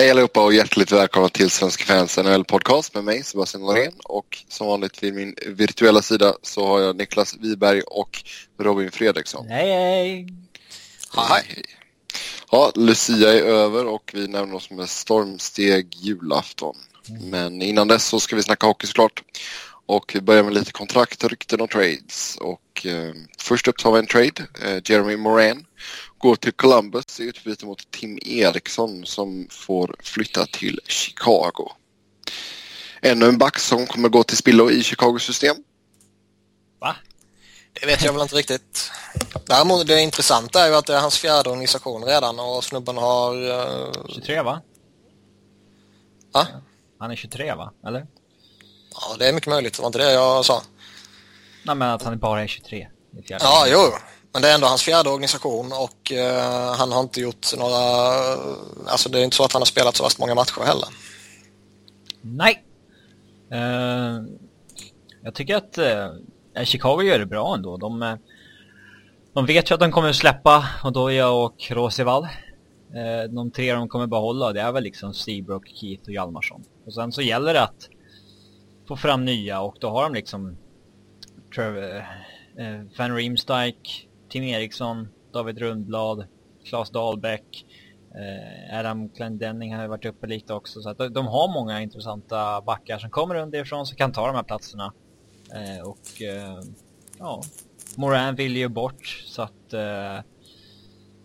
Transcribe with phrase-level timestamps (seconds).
[0.00, 4.38] Hej allihopa och hjärtligt välkomna till Svenska fans NHL podcast med mig Sebastian Norén och
[4.48, 8.24] som vanligt vid min virtuella sida så har jag Niklas Wiberg och
[8.58, 9.46] Robin Fredriksson.
[9.48, 10.26] Hej hej!
[11.16, 11.64] Hej!
[12.50, 16.76] Ja, Lucia är över och vi närmar oss med stormsteg julafton.
[17.20, 19.22] Men innan dess så ska vi snacka hockey såklart.
[19.90, 22.36] Och vi börjar med lite kontrakt, rykten och trades.
[22.40, 24.46] Och eh, först upp tar vi en trade.
[24.64, 25.66] Eh, Jeremy Moran
[26.18, 31.72] går till Columbus i utbyte mot Tim Eriksson som får flytta till Chicago.
[33.02, 35.56] Ännu en back som kommer gå till spillo i Chicagos system.
[36.80, 36.96] Va?
[37.72, 38.90] Det vet jag väl inte riktigt.
[39.46, 43.36] Däremot det intressanta är ju att det är hans fjärde organisation redan och snubben har...
[43.36, 43.92] Uh...
[44.08, 44.62] 23 va?
[46.32, 46.46] Va?
[46.98, 47.72] Han är 23 va?
[47.86, 48.06] Eller?
[48.94, 49.74] Ja, det är mycket möjligt.
[49.74, 50.62] Det var inte det jag sa.
[51.62, 52.88] Nej, men att han bara är 23.
[53.26, 53.78] Ja, jo.
[54.32, 57.76] Men det är ändå hans fjärde organisation och uh, han har inte gjort några...
[58.86, 60.88] Alltså det är inte så att han har spelat så värst många matcher heller.
[62.20, 62.64] Nej.
[63.52, 64.26] Uh,
[65.22, 67.76] jag tycker att uh, Chicago gör det bra ändå.
[67.76, 68.14] De, uh,
[69.34, 72.22] de vet ju att de kommer släppa Odoja och Rosival.
[72.22, 76.64] Uh, de tre de kommer behålla det är väl liksom Seabrook, Keith och Hjalmarsson.
[76.86, 77.88] Och sen så gäller det att
[78.90, 80.56] få fram nya och då har de liksom
[81.54, 81.98] Trevor, eh,
[82.56, 86.26] eh, Van Riemsdijk, Tim Eriksson, David Rundblad,
[86.64, 87.66] Claes Dahlbäck,
[88.14, 90.82] eh, Adam Clendenning har ju varit uppe lite också.
[90.82, 94.42] Så att de, har många intressanta backar som kommer underifrån som kan ta de här
[94.42, 94.92] platserna.
[95.54, 96.60] Eh, och eh,
[97.18, 97.42] ja,
[97.96, 100.24] Moran vill ju bort så att eh,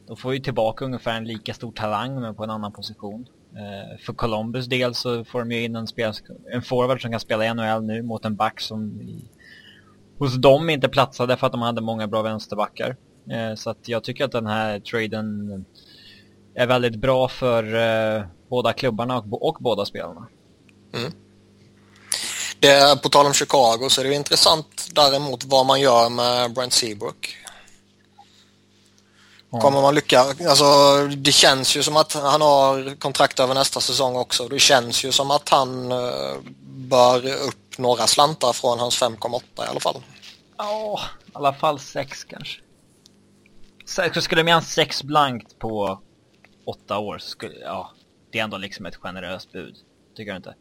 [0.07, 3.27] de får ju tillbaka ungefär en lika stor talang men på en annan position.
[3.57, 6.13] Eh, för Columbus del så får de ju in en, spel,
[6.53, 9.23] en forward som kan spela i NHL nu mot en back som i,
[10.17, 12.95] hos dem inte platsade för att de hade många bra vänsterbackar.
[13.31, 15.65] Eh, så att jag tycker att den här traden
[16.55, 20.27] är väldigt bra för eh, båda klubbarna och, och båda spelarna.
[20.93, 21.11] Mm.
[22.59, 26.73] Det, på tal om Chicago så är det intressant däremot vad man gör med Brent
[26.73, 27.37] Seabrook.
[29.61, 30.41] Kommer man lyckas?
[30.41, 30.65] Alltså,
[31.07, 34.47] det känns ju som att han har kontrakt över nästa säsong också.
[34.47, 39.67] Det känns ju som att han uh, bör upp några slantar från hans 5,8 i
[39.67, 40.03] alla fall.
[40.57, 42.61] Ja, i alla fall 6 kanske.
[43.85, 45.99] Så skulle ge han 6 blankt på
[46.65, 47.91] 8 år så skulle, ja,
[48.31, 49.75] det är ändå liksom ett generöst bud.
[50.17, 50.55] Tycker du inte?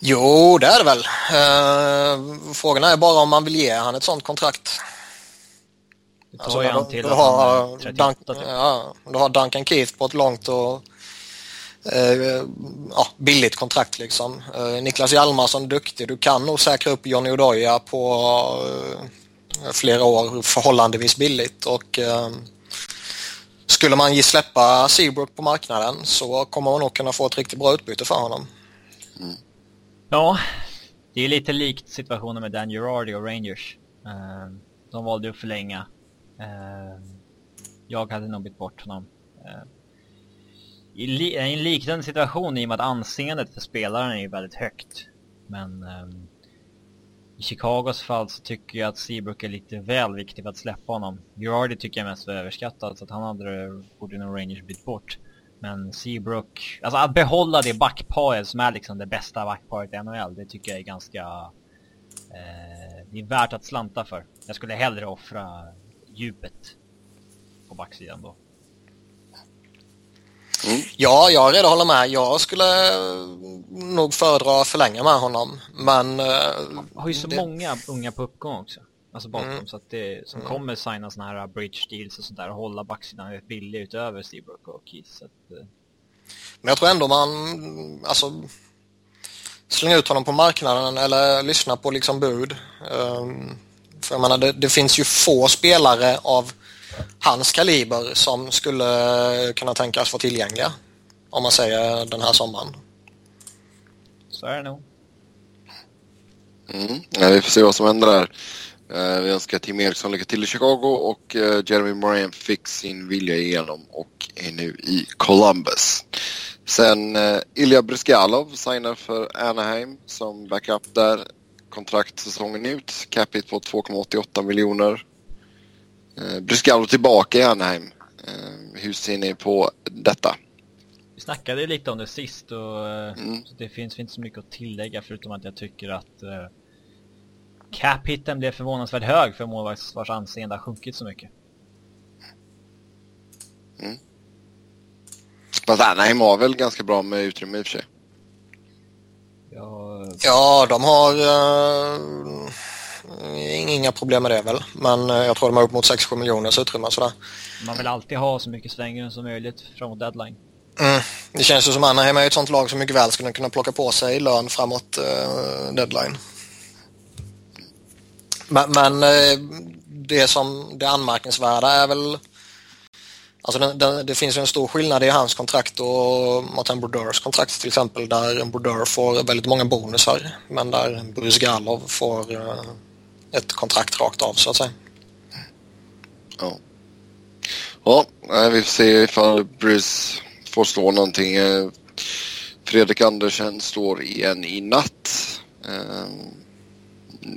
[0.00, 0.98] Jo, det är det väl.
[0.98, 4.80] Uh, frågan är bara om man vill ge han ett sånt kontrakt.
[6.38, 8.46] Det tar alltså, ju han till du, har, han är 38 Dun typ.
[8.48, 10.82] ja, du har Duncan Keith på ett långt och
[11.92, 12.44] uh,
[12.90, 14.42] ja, billigt kontrakt liksom.
[14.58, 16.08] Uh, Niklas Hjalmarsson duktig.
[16.08, 18.24] Du kan nog säkra upp Johnny Odoja på
[19.72, 21.98] flera år förhållandevis billigt och
[23.66, 27.58] skulle man ge släppa Seabrook på marknaden så kommer man nog kunna få ett riktigt
[27.58, 28.46] bra utbyte för honom.
[29.20, 29.34] Mm.
[30.10, 30.38] Ja,
[31.14, 33.76] det är lite likt situationen med Dan Girardi och Rangers.
[34.92, 35.86] De valde att förlänga
[36.38, 37.00] Eh,
[37.86, 39.06] jag hade nog bytt bort honom.
[39.44, 39.62] Eh,
[40.94, 45.08] I, li en liknande situation i och med att anseendet för spelaren är väldigt högt.
[45.46, 46.28] Men um,
[47.38, 50.92] i Chicagos fall så tycker jag att Seabrook är lite väl viktig för att släppa
[50.92, 51.20] honom.
[51.36, 55.18] Girardi tycker jag mest var överskattad så att han hade, borde nog Rangers bytt bort.
[55.60, 60.34] Men Seabrook, alltså att behålla det backparet som är liksom det bästa backparet i NHL,
[60.34, 61.50] det tycker jag är ganska...
[62.30, 64.24] Eh, det är värt att slanta för.
[64.46, 65.64] Jag skulle hellre offra
[66.18, 66.76] djupet
[67.68, 68.34] på backsidan då.
[70.66, 70.80] Mm.
[70.96, 72.08] Ja, jag är redo att hålla med.
[72.08, 72.64] Jag skulle
[73.68, 76.20] nog föredra att förlänga med honom, men...
[76.20, 76.26] Uh,
[76.94, 77.36] har ju så det...
[77.36, 78.80] många unga på uppgång också.
[79.12, 79.66] Alltså bakom, mm.
[79.66, 80.52] så att det som mm.
[80.52, 84.68] kommer signa såna här bridge deals och sånt där och hålla backsidan billig utöver Seabrook
[84.68, 84.82] och.
[85.04, 85.64] Så att, uh...
[86.60, 87.28] Men jag tror ändå man,
[88.04, 88.42] alltså
[89.68, 92.56] slänga ut honom på marknaden eller lyssna på liksom bud.
[92.90, 93.58] Um,
[94.00, 96.52] för jag menar, det, det, finns ju få spelare av
[97.20, 100.72] hans kaliber som skulle kunna tänkas vara tillgängliga.
[101.30, 102.76] Om man säger den här sommaren.
[104.30, 104.82] Så är det nog.
[106.72, 107.00] Mm.
[107.10, 108.30] Ja, vi får se vad som händer där.
[108.92, 113.08] Uh, vi önskar Tim Eriksson lycka till i Chicago och uh, Jeremy Moran fick sin
[113.08, 116.04] vilja igenom och är nu i Columbus.
[116.66, 121.26] Sen uh, Ilja Briskalov signar för Anaheim som backup där
[121.68, 123.06] kontrakt säsongen ut.
[123.10, 125.04] Capita på 2,88 miljoner.
[126.16, 127.90] Eh, Bryscalo tillbaka i Anaheim.
[128.26, 130.36] Eh, hur ser ni på detta?
[131.14, 133.44] Vi snackade lite om det sist och eh, mm.
[133.58, 136.46] det finns inte så mycket att tillägga förutom att jag tycker att eh,
[137.70, 141.30] cap-hitten blev förvånansvärt hög för målvakts vars anseende har sjunkit så mycket.
[143.80, 143.96] Mm.
[145.66, 147.84] Fast Anaheim har väl ganska bra med utrymme i och för sig.
[149.58, 149.88] Ja,
[150.24, 152.00] Ja, de har uh,
[153.68, 154.64] inga problem med det väl.
[154.72, 157.12] Men uh, jag tror de har upp mot 6-7 miljoners utrymme sådär.
[157.66, 160.36] man vill alltid ha så mycket svängrum som möjligt framåt deadline.
[160.80, 161.00] Mm.
[161.32, 163.72] Det känns ju som Anaheim är ett sånt lag som mycket väl skulle kunna plocka
[163.72, 166.18] på sig lön framåt uh, deadline.
[168.48, 169.50] Men, men uh,
[169.86, 172.18] det som det anmärkningsvärda är väl
[173.48, 177.20] Alltså den, den, det finns ju en stor skillnad i hans kontrakt och Martin Brodeurs
[177.20, 182.60] kontrakt till exempel där Brodeur får väldigt många bonusar men där Bruce Galov får eh,
[183.32, 184.70] ett kontrakt rakt av så att säga.
[186.38, 186.56] Ja.
[187.84, 188.06] Ja,
[188.52, 191.36] vi får se ifall Bruce får stå någonting.
[191.36, 191.68] Eh,
[192.64, 195.40] Fredrik Andersen står igen i natt.
[195.68, 196.06] Eh,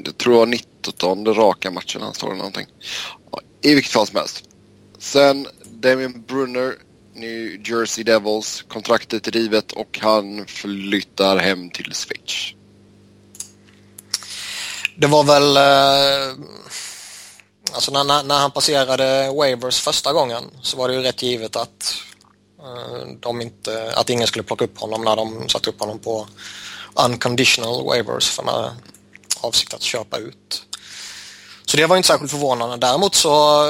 [0.05, 2.67] jag tror det var 19 raka matchen han står eller någonting.
[3.61, 4.43] I vilket fall som helst.
[4.99, 5.47] Sen
[5.81, 6.75] Damien Brunner,
[7.13, 8.65] New Jersey Devils.
[8.67, 12.53] Kontraktet är rivet och han flyttar hem till Schweiz.
[14.97, 16.45] Det var väl eh,
[17.73, 21.95] Alltså när, när, han passerade Wavers första gången så var det ju rätt givet att
[22.59, 26.27] eh, de inte, att ingen skulle plocka upp honom när de satte upp honom på
[27.05, 28.71] unconditional waivers för med
[29.41, 30.63] avsikt att köpa ut.
[31.65, 32.77] Så det var inte särskilt förvånande.
[32.77, 33.65] Däremot så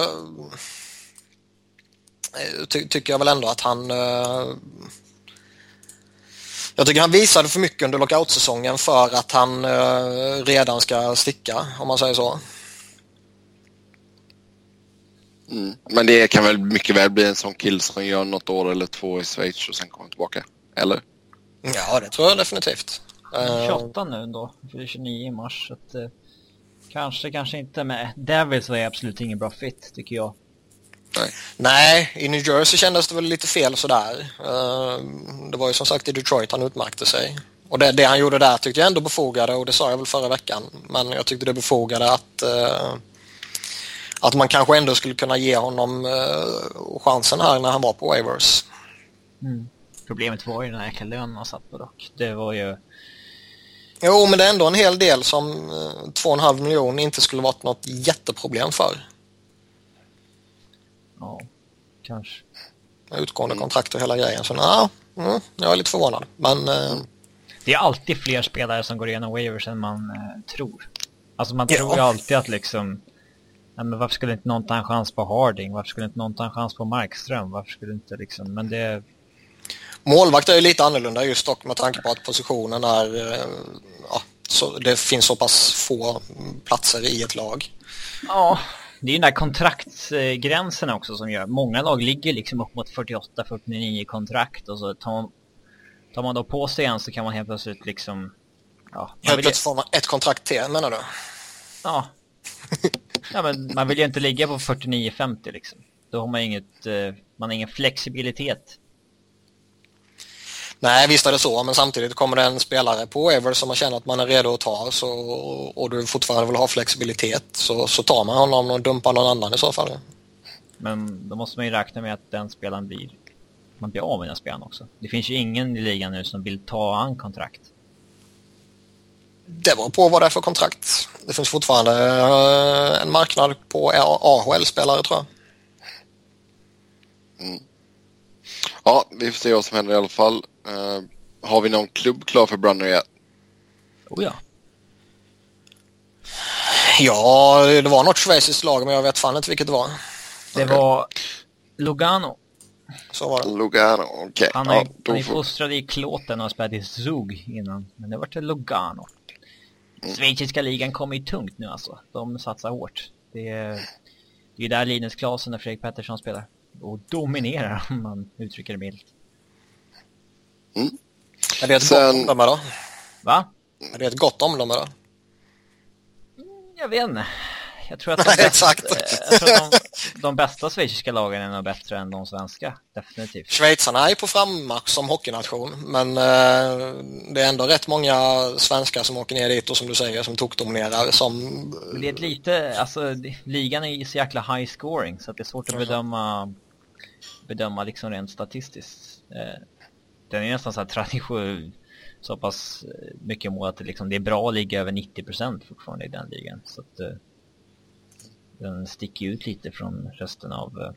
[2.70, 4.48] ty tycker jag väl ändå att han eh,
[6.76, 11.68] jag tycker han visade för mycket under lockoutsäsongen för att han eh, redan ska sticka,
[11.80, 12.40] om man säger så.
[15.52, 15.74] Mm.
[15.90, 18.86] Men det kan väl mycket väl bli en sån kill som gör något år eller
[18.86, 20.44] två i Schweiz och sen kommer tillbaka.
[20.76, 21.02] Eller?
[21.62, 23.02] Ja, det tror jag definitivt.
[23.36, 25.68] Eh, 28 nu ändå, för det är 29 i mars.
[25.68, 26.10] Så att, eh,
[26.90, 27.84] kanske, kanske inte.
[27.84, 30.34] Men Devils är absolut ingen bra fit, tycker jag.
[31.18, 31.34] Nej.
[31.58, 34.32] nej, i New Jersey kändes det väl lite fel sådär.
[34.40, 35.04] Eh,
[35.52, 37.38] det var ju som sagt i Detroit han utmärkte sig.
[37.70, 40.06] Och det, det han gjorde där tyckte jag ändå befogade och det sa jag väl
[40.06, 40.64] förra veckan.
[40.90, 42.94] Men jag tyckte det befogade att eh,
[44.22, 48.08] att man kanske ändå skulle kunna ge honom eh, chansen här när han var på
[48.08, 48.64] waivers.
[49.42, 49.70] Mm.
[50.08, 52.12] Problemet var ju den här jäkla lönen han satt på dock.
[52.18, 52.78] Det var ju...
[54.02, 57.64] Jo, men det är ändå en hel del som eh, 2,5 miljoner inte skulle varit
[57.64, 59.08] något jätteproblem för.
[61.22, 61.40] Ja,
[62.04, 62.34] kanske.
[63.18, 64.44] Utgående kontrakt och hela grejen.
[64.44, 66.26] Så ja, mm, jag är lite förvånad.
[66.38, 66.96] Men eh,
[67.66, 70.90] Det är alltid fler spelare som går igenom waivers än man eh, tror.
[71.36, 71.78] Alltså man Ja.
[71.78, 73.02] tror ju alltid att liksom...
[73.78, 75.74] Ja, men varför skulle inte någon ta en chans på Harding?
[75.74, 77.52] Varför skulle inte någon ta en chans på Markström?
[77.52, 78.54] Varför skulle inte liksom...
[78.54, 79.04] Men det...
[80.04, 83.32] målvakt är ju lite annorlunda just dock med tanke på att positionen är...
[83.34, 83.46] Eh,
[84.10, 86.22] ja, så det finns så pass få
[86.66, 87.72] platser i ett lag.
[88.28, 88.60] Ja,
[89.02, 91.48] det är ju den där kontraktsgränserna också som gör...
[91.48, 95.32] Många lag ligger liksom upp mot 48-49 kontrakt och så tar man,
[96.14, 98.34] tar man då på sig en så kan man helt plötsligt liksom...
[98.92, 100.98] Ja, Helt plötsligt får man ett kontrakt till, menar du?
[101.84, 102.06] ja.
[103.34, 105.80] ja, men man vill ju inte ligga på 49-50 liksom.
[106.12, 106.86] Då har man inget...
[106.86, 108.78] eh, Man har ingen flexibilitet.
[110.84, 113.76] Nej, visst är det så, men samtidigt kommer det en spelare på waivers som man
[113.76, 115.10] känner att man är redo att ta så,
[115.76, 119.54] och du fortfarande vill ha flexibilitet så, så tar man honom och dumpar någon annan
[119.54, 119.90] i så fall.
[120.78, 123.10] Men då måste man ju räkna med att den spelaren blir...
[123.78, 124.88] Man blir av med den spelaren också.
[125.00, 127.62] Det finns ju ingen i ligan nu som vill ta an kontrakt.
[129.46, 131.10] Det beror på vad det är för kontrakt.
[131.28, 135.26] Det finns fortfarande eh, en marknad på AHL-spelare tror jag.
[138.84, 140.44] Ja, vi får se vad som händer i alla fall.
[140.68, 141.02] Eh,
[141.50, 143.04] har vi någon klubb klar för Brunner yet?
[144.10, 144.34] Oh ja.
[147.00, 149.88] Ja, det var något schweiziskt lag men jag vet fan inte vilket det var.
[150.56, 150.78] Det Okej.
[150.78, 151.06] var
[151.78, 152.38] Lugano.
[153.12, 153.50] Så var det.
[153.50, 154.50] Lugano, okej.
[154.54, 155.34] Han är, Ja, han är får...
[155.34, 157.92] fostrad i Klåten och spelade i Zug innan.
[157.96, 159.06] Men det var till Lugano.
[160.18, 162.00] Schweiziska ligan kommer ju tungt nu alltså.
[162.12, 163.10] De satsar hårt.
[163.34, 163.78] Det är, det
[164.58, 166.48] är ju där Linus Klasen och Fredrik Pettersson spelar.
[166.82, 169.06] Och dominerar om man uttrycker det milt.
[171.64, 172.60] Är det ett Sen- gott omdöme då?
[173.24, 173.52] Va?
[173.94, 174.86] Är det ett gott omdöme då?
[176.76, 177.26] Jag vet inte.
[177.90, 178.92] Jag tror att de, Nej, exakt.
[178.92, 178.98] eh,
[179.32, 179.80] jag tror att de,
[180.22, 182.78] de bästa schweiziska lagen är nog bättre än de svenska.
[182.96, 183.52] Definitivt.
[183.52, 186.94] Schweizarna är på frammarsch som hockeynation men eh,
[187.34, 188.16] det är ändå rätt många
[188.58, 191.50] svenskar som åker ner dit och som du säger som tokdominerar som...
[192.02, 195.46] Det är ett lite, alltså ligan är så jäkla high scoring så att det är
[195.46, 196.54] svårt att bedöma
[197.56, 199.24] bedöma liksom rent statistiskt.
[199.30, 199.62] Eh,
[200.30, 201.74] den är nästan så här tradition
[202.22, 205.68] så pass eh, mycket mål att det, liksom, det är bra att ligga över 90%
[205.68, 206.62] fortfarande i den ligan.
[206.66, 207.18] Så att eh,
[208.60, 210.92] den sticker ut lite från resten av eh,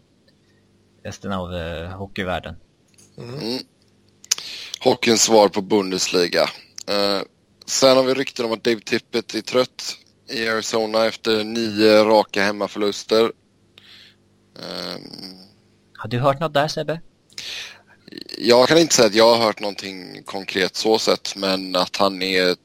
[1.03, 2.57] resten av eh, hockeyvärlden.
[3.19, 3.59] Mm.
[4.81, 6.43] Hockeyns svar på Bundesliga.
[6.89, 7.23] Eh,
[7.67, 12.43] sen har vi rykten om att Dave Tippett är trött i Arizona efter nio raka
[12.43, 13.33] hemmaförluster.
[14.59, 15.01] Eh,
[16.05, 17.01] har du hört något där Sebbe?
[18.39, 22.23] Jag kan inte säga att jag har hört någonting konkret så sett men att han
[22.23, 22.57] är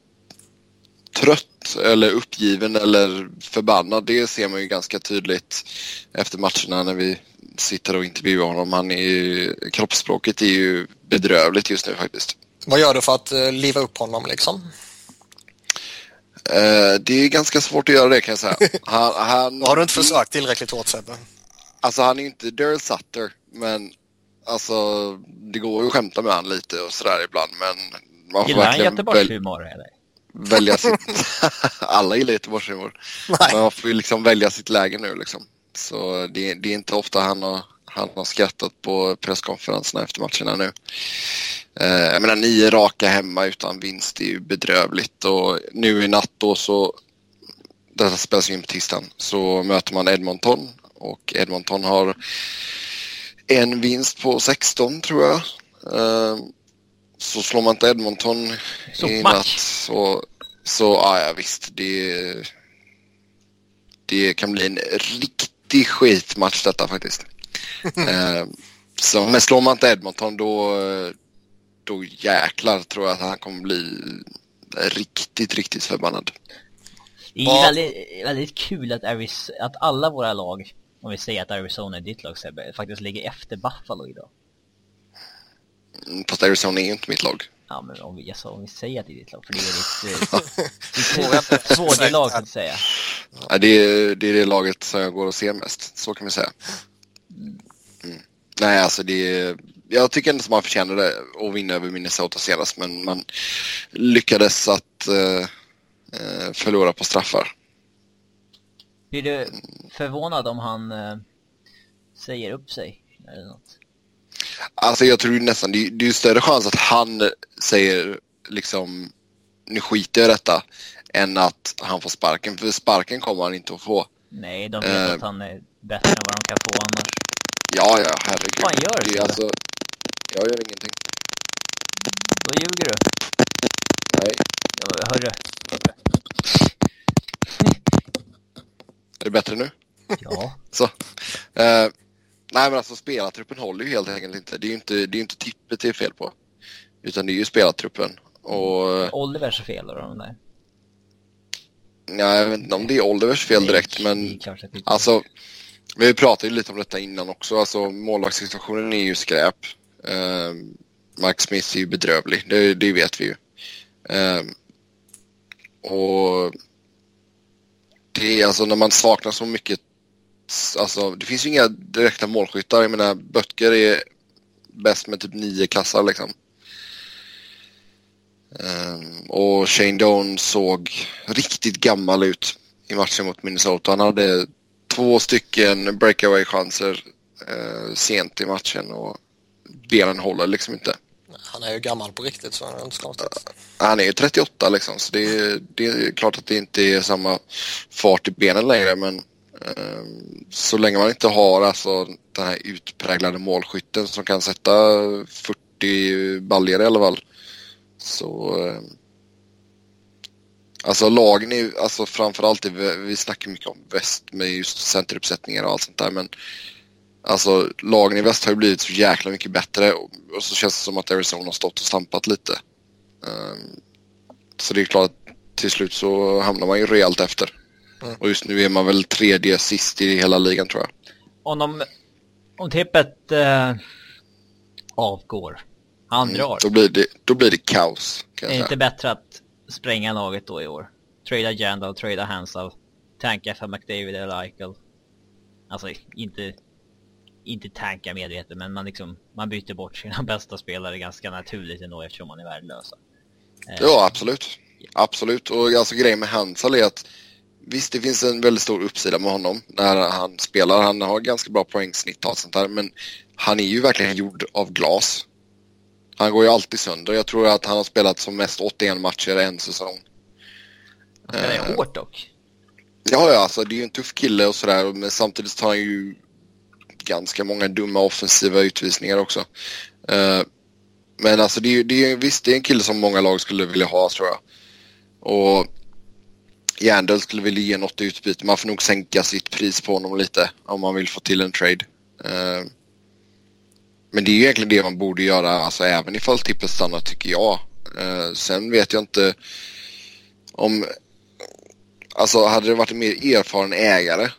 [1.16, 5.64] trött eller uppgiven eller förbannad det ser man ju ganska tydligt
[6.12, 7.18] efter matcherna när vi
[7.56, 8.72] sitter och intervjuar honom.
[8.72, 12.36] Han är ju, kroppsspråket är ju bedrövligt just nu faktiskt.
[12.66, 14.54] Vad gör du för att uh, liva upp honom liksom?
[14.54, 14.60] Uh,
[17.00, 18.56] det är ganska svårt att göra det kan jag säga.
[18.82, 21.12] Han, han, har du inte försökt tillräckligt hårt Sebbe?
[21.80, 23.92] Alltså han är ju inte Daryl Sutter men
[24.46, 24.74] alltså
[25.26, 28.00] det går ju att skämta med han lite och sådär ibland men
[28.32, 29.86] man får Gillar han Göteborgshumor eller?
[30.32, 31.00] Välja sitt...
[31.80, 32.92] Alla gillar Göteborgshumor.
[33.28, 35.42] Men man får ju liksom välja sitt läge nu liksom.
[35.74, 40.56] Så det, det, är inte ofta han har, han har skrattat på presskonferenserna efter matcherna
[40.56, 40.72] nu.
[41.80, 46.30] Eh, jag menar nio raka hemma utan vinst är ju bedrövligt och nu i natt
[46.38, 46.94] då så,
[47.94, 50.68] detta spelas in på tisdagen, så möter man Edmonton
[51.00, 52.16] och Edmonton har
[53.46, 55.36] en vinst på 16 tror jag.
[55.94, 56.38] Eh,
[57.18, 58.52] så slår man inte Edmonton
[59.08, 60.24] i natt så,
[60.64, 61.76] så ja, ja visst.
[61.76, 62.34] Det,
[64.06, 64.78] det kan bli en
[65.20, 67.26] riktig skitmatch detta faktiskt.
[67.96, 68.46] eh,
[69.00, 70.76] så, men slår man inte Edmonton då,
[71.84, 73.84] då jäklar tror jag att han kommer bli
[74.76, 76.30] riktigt, riktigt förbannad.
[77.34, 81.50] Det är väldigt, väldigt kul att, Aris, att alla våra lag, om vi säger att
[81.50, 84.28] Arizona är ditt lag Sebbe, faktiskt ligger efter Buffalo idag.
[86.06, 87.42] Mm, fast Arizona är ju inte mitt lag.
[87.68, 89.58] Ja, men om vi, alltså, om vi säger att det är ditt lag, för det
[89.58, 92.74] är ditt, eh, ditt svåra lag så att säga.
[93.48, 96.24] Ja, det, är, det är det laget som jag går och ser mest, så kan
[96.24, 96.50] vi säga.
[98.04, 98.22] Mm.
[98.60, 99.56] Nej, alltså det är,
[99.88, 103.24] jag tycker ändå att man förtjänade att vinna över Minnesota senast, men man
[103.90, 105.46] lyckades att uh,
[106.52, 107.52] förlora på straffar.
[109.10, 109.46] Blir du
[109.92, 111.16] förvånad om han uh,
[112.14, 113.78] säger upp sig eller något?
[114.74, 117.30] Alltså jag tror nästan, det, det är större chans att han
[117.62, 119.12] säger liksom
[119.66, 120.62] nu skiter jag i detta
[121.14, 122.56] än att han får sparken.
[122.56, 124.06] För sparken kommer han inte att få.
[124.28, 127.08] Nej, de vet uh, att han är bättre än vad de kan få annars.
[127.76, 128.62] Ja, ja, herregud.
[128.62, 129.10] Vad gör du?
[129.10, 129.50] Det är alltså,
[130.34, 130.90] jag gör ingenting.
[132.44, 132.94] Då ljuger du.
[134.18, 134.34] Nej.
[135.12, 135.49] Hörru.
[139.20, 139.70] Är det bättre nu?
[140.20, 140.54] Ja.
[140.70, 140.84] Så.
[140.84, 141.90] Uh,
[142.52, 144.58] Nej men alltså spelartruppen håller ju helt enkelt inte.
[144.58, 146.32] Det är ju inte, det är inte tippet det är fel på.
[147.02, 148.10] Utan det är ju spelartruppen.
[148.42, 149.14] Och...
[149.14, 149.94] Olivers fel då?
[149.94, 150.36] De där.
[152.06, 154.40] Ja, jag vet inte om det är Olivers fel direkt men
[154.84, 155.22] alltså
[155.96, 157.58] vi pratade ju lite om detta innan också.
[157.58, 159.56] Alltså målvaktssituationen är ju skräp.
[160.08, 160.54] Uh,
[161.26, 163.34] Mike Smith är ju bedrövlig, det, det vet vi ju.
[164.16, 164.42] Uh,
[165.92, 166.54] och
[168.20, 169.80] det är alltså när man saknar så mycket
[170.78, 172.82] alltså det finns ju inga direkta målskyttar.
[172.82, 174.02] Jag menar Böttger är
[174.66, 176.30] bäst med typ nio kassar liksom.
[178.50, 180.90] Um, och Shane Doan såg
[181.26, 182.58] riktigt gammal ut
[182.88, 183.90] i matchen mot Minnesota.
[183.90, 184.46] Han hade
[184.88, 187.04] två stycken breakaway-chanser
[187.48, 189.16] uh, sent i matchen och
[189.90, 190.96] benen håller liksom inte.
[191.42, 193.50] Han är ju gammal på riktigt så det är inte så konstigt.
[193.76, 197.00] Han är ju 38 liksom så det är, det är klart att det inte är
[197.00, 197.38] samma
[197.90, 199.18] fart i benen längre men
[199.60, 204.72] ehm, så länge man inte har alltså den här utpräglade målskytten som kan sätta
[205.26, 207.24] 40 baljor i alla fall.
[207.98, 208.84] Så ehm,
[210.84, 212.64] Alltså lagen är alltså framförallt,
[212.98, 216.28] vi snackar mycket om väst med just centeruppsättningar och allt sånt där men
[217.22, 220.74] Alltså lagen i väst har ju blivit så jäkla mycket bättre och, och så känns
[220.74, 222.52] det som att Arizona har stått och stampat lite.
[223.20, 223.80] Um,
[224.56, 227.50] så det är klart att till slut så hamnar man ju rejält efter.
[228.02, 228.14] Mm.
[228.20, 230.90] Och just nu är man väl tredje sist i hela ligan tror jag.
[231.42, 231.82] Om, de,
[232.58, 233.74] om tippet eh,
[234.94, 235.64] avgår,
[236.08, 236.58] han mm, drar.
[236.62, 238.26] Då blir det, då blir det kaos.
[238.42, 240.90] Är det inte bättre att spränga laget då i år?
[241.28, 242.70] Trada Jandal, trada Hansel,
[243.20, 244.74] tanka för McDavid eller Eichel.
[245.68, 246.52] Alltså inte,
[247.44, 252.02] inte tanka medvetet men man liksom, man byter bort sina bästa spelare ganska naturligt ändå
[252.02, 252.96] eftersom man är värdelösa.
[253.68, 254.58] Eh, ja absolut.
[254.92, 257.06] Absolut och alltså grejen med Hansel är att
[257.66, 260.82] Visst, det finns en väldigt stor uppsida med honom när han spelar.
[260.82, 262.68] Han har ganska bra poängsnitt och sånt där.
[262.68, 262.90] Men
[263.36, 265.26] han är ju verkligen gjord av glas.
[266.16, 267.12] Han går ju alltid sönder.
[267.12, 270.00] Jag tror att han har spelat som mest 81 matcher en säsong.
[271.26, 272.30] Han spelar ju uh, hårt dock.
[273.10, 274.92] Ja, ja, alltså det är ju en tuff kille och sådär.
[274.92, 276.14] Men samtidigt tar han ju
[277.04, 279.40] ganska många dumma offensiva utvisningar också.
[280.12, 280.42] Uh,
[281.22, 283.66] men alltså det är, det är, visst, det är en kille som många lag skulle
[283.66, 284.38] vilja ha tror jag.
[285.20, 285.66] Och
[286.78, 288.46] Jandel skulle vilja ge något utbyte.
[288.46, 291.52] Man får nog sänka sitt pris på honom lite om man vill få till en
[291.52, 291.84] trade.
[292.24, 292.66] Uh,
[294.12, 297.30] men det är ju egentligen det man borde göra, alltså även ifall tippet stannar tycker
[297.30, 297.58] jag.
[297.98, 299.34] Uh, sen vet jag inte
[300.52, 300.84] om...
[302.14, 304.30] Alltså hade det varit en mer erfaren ägare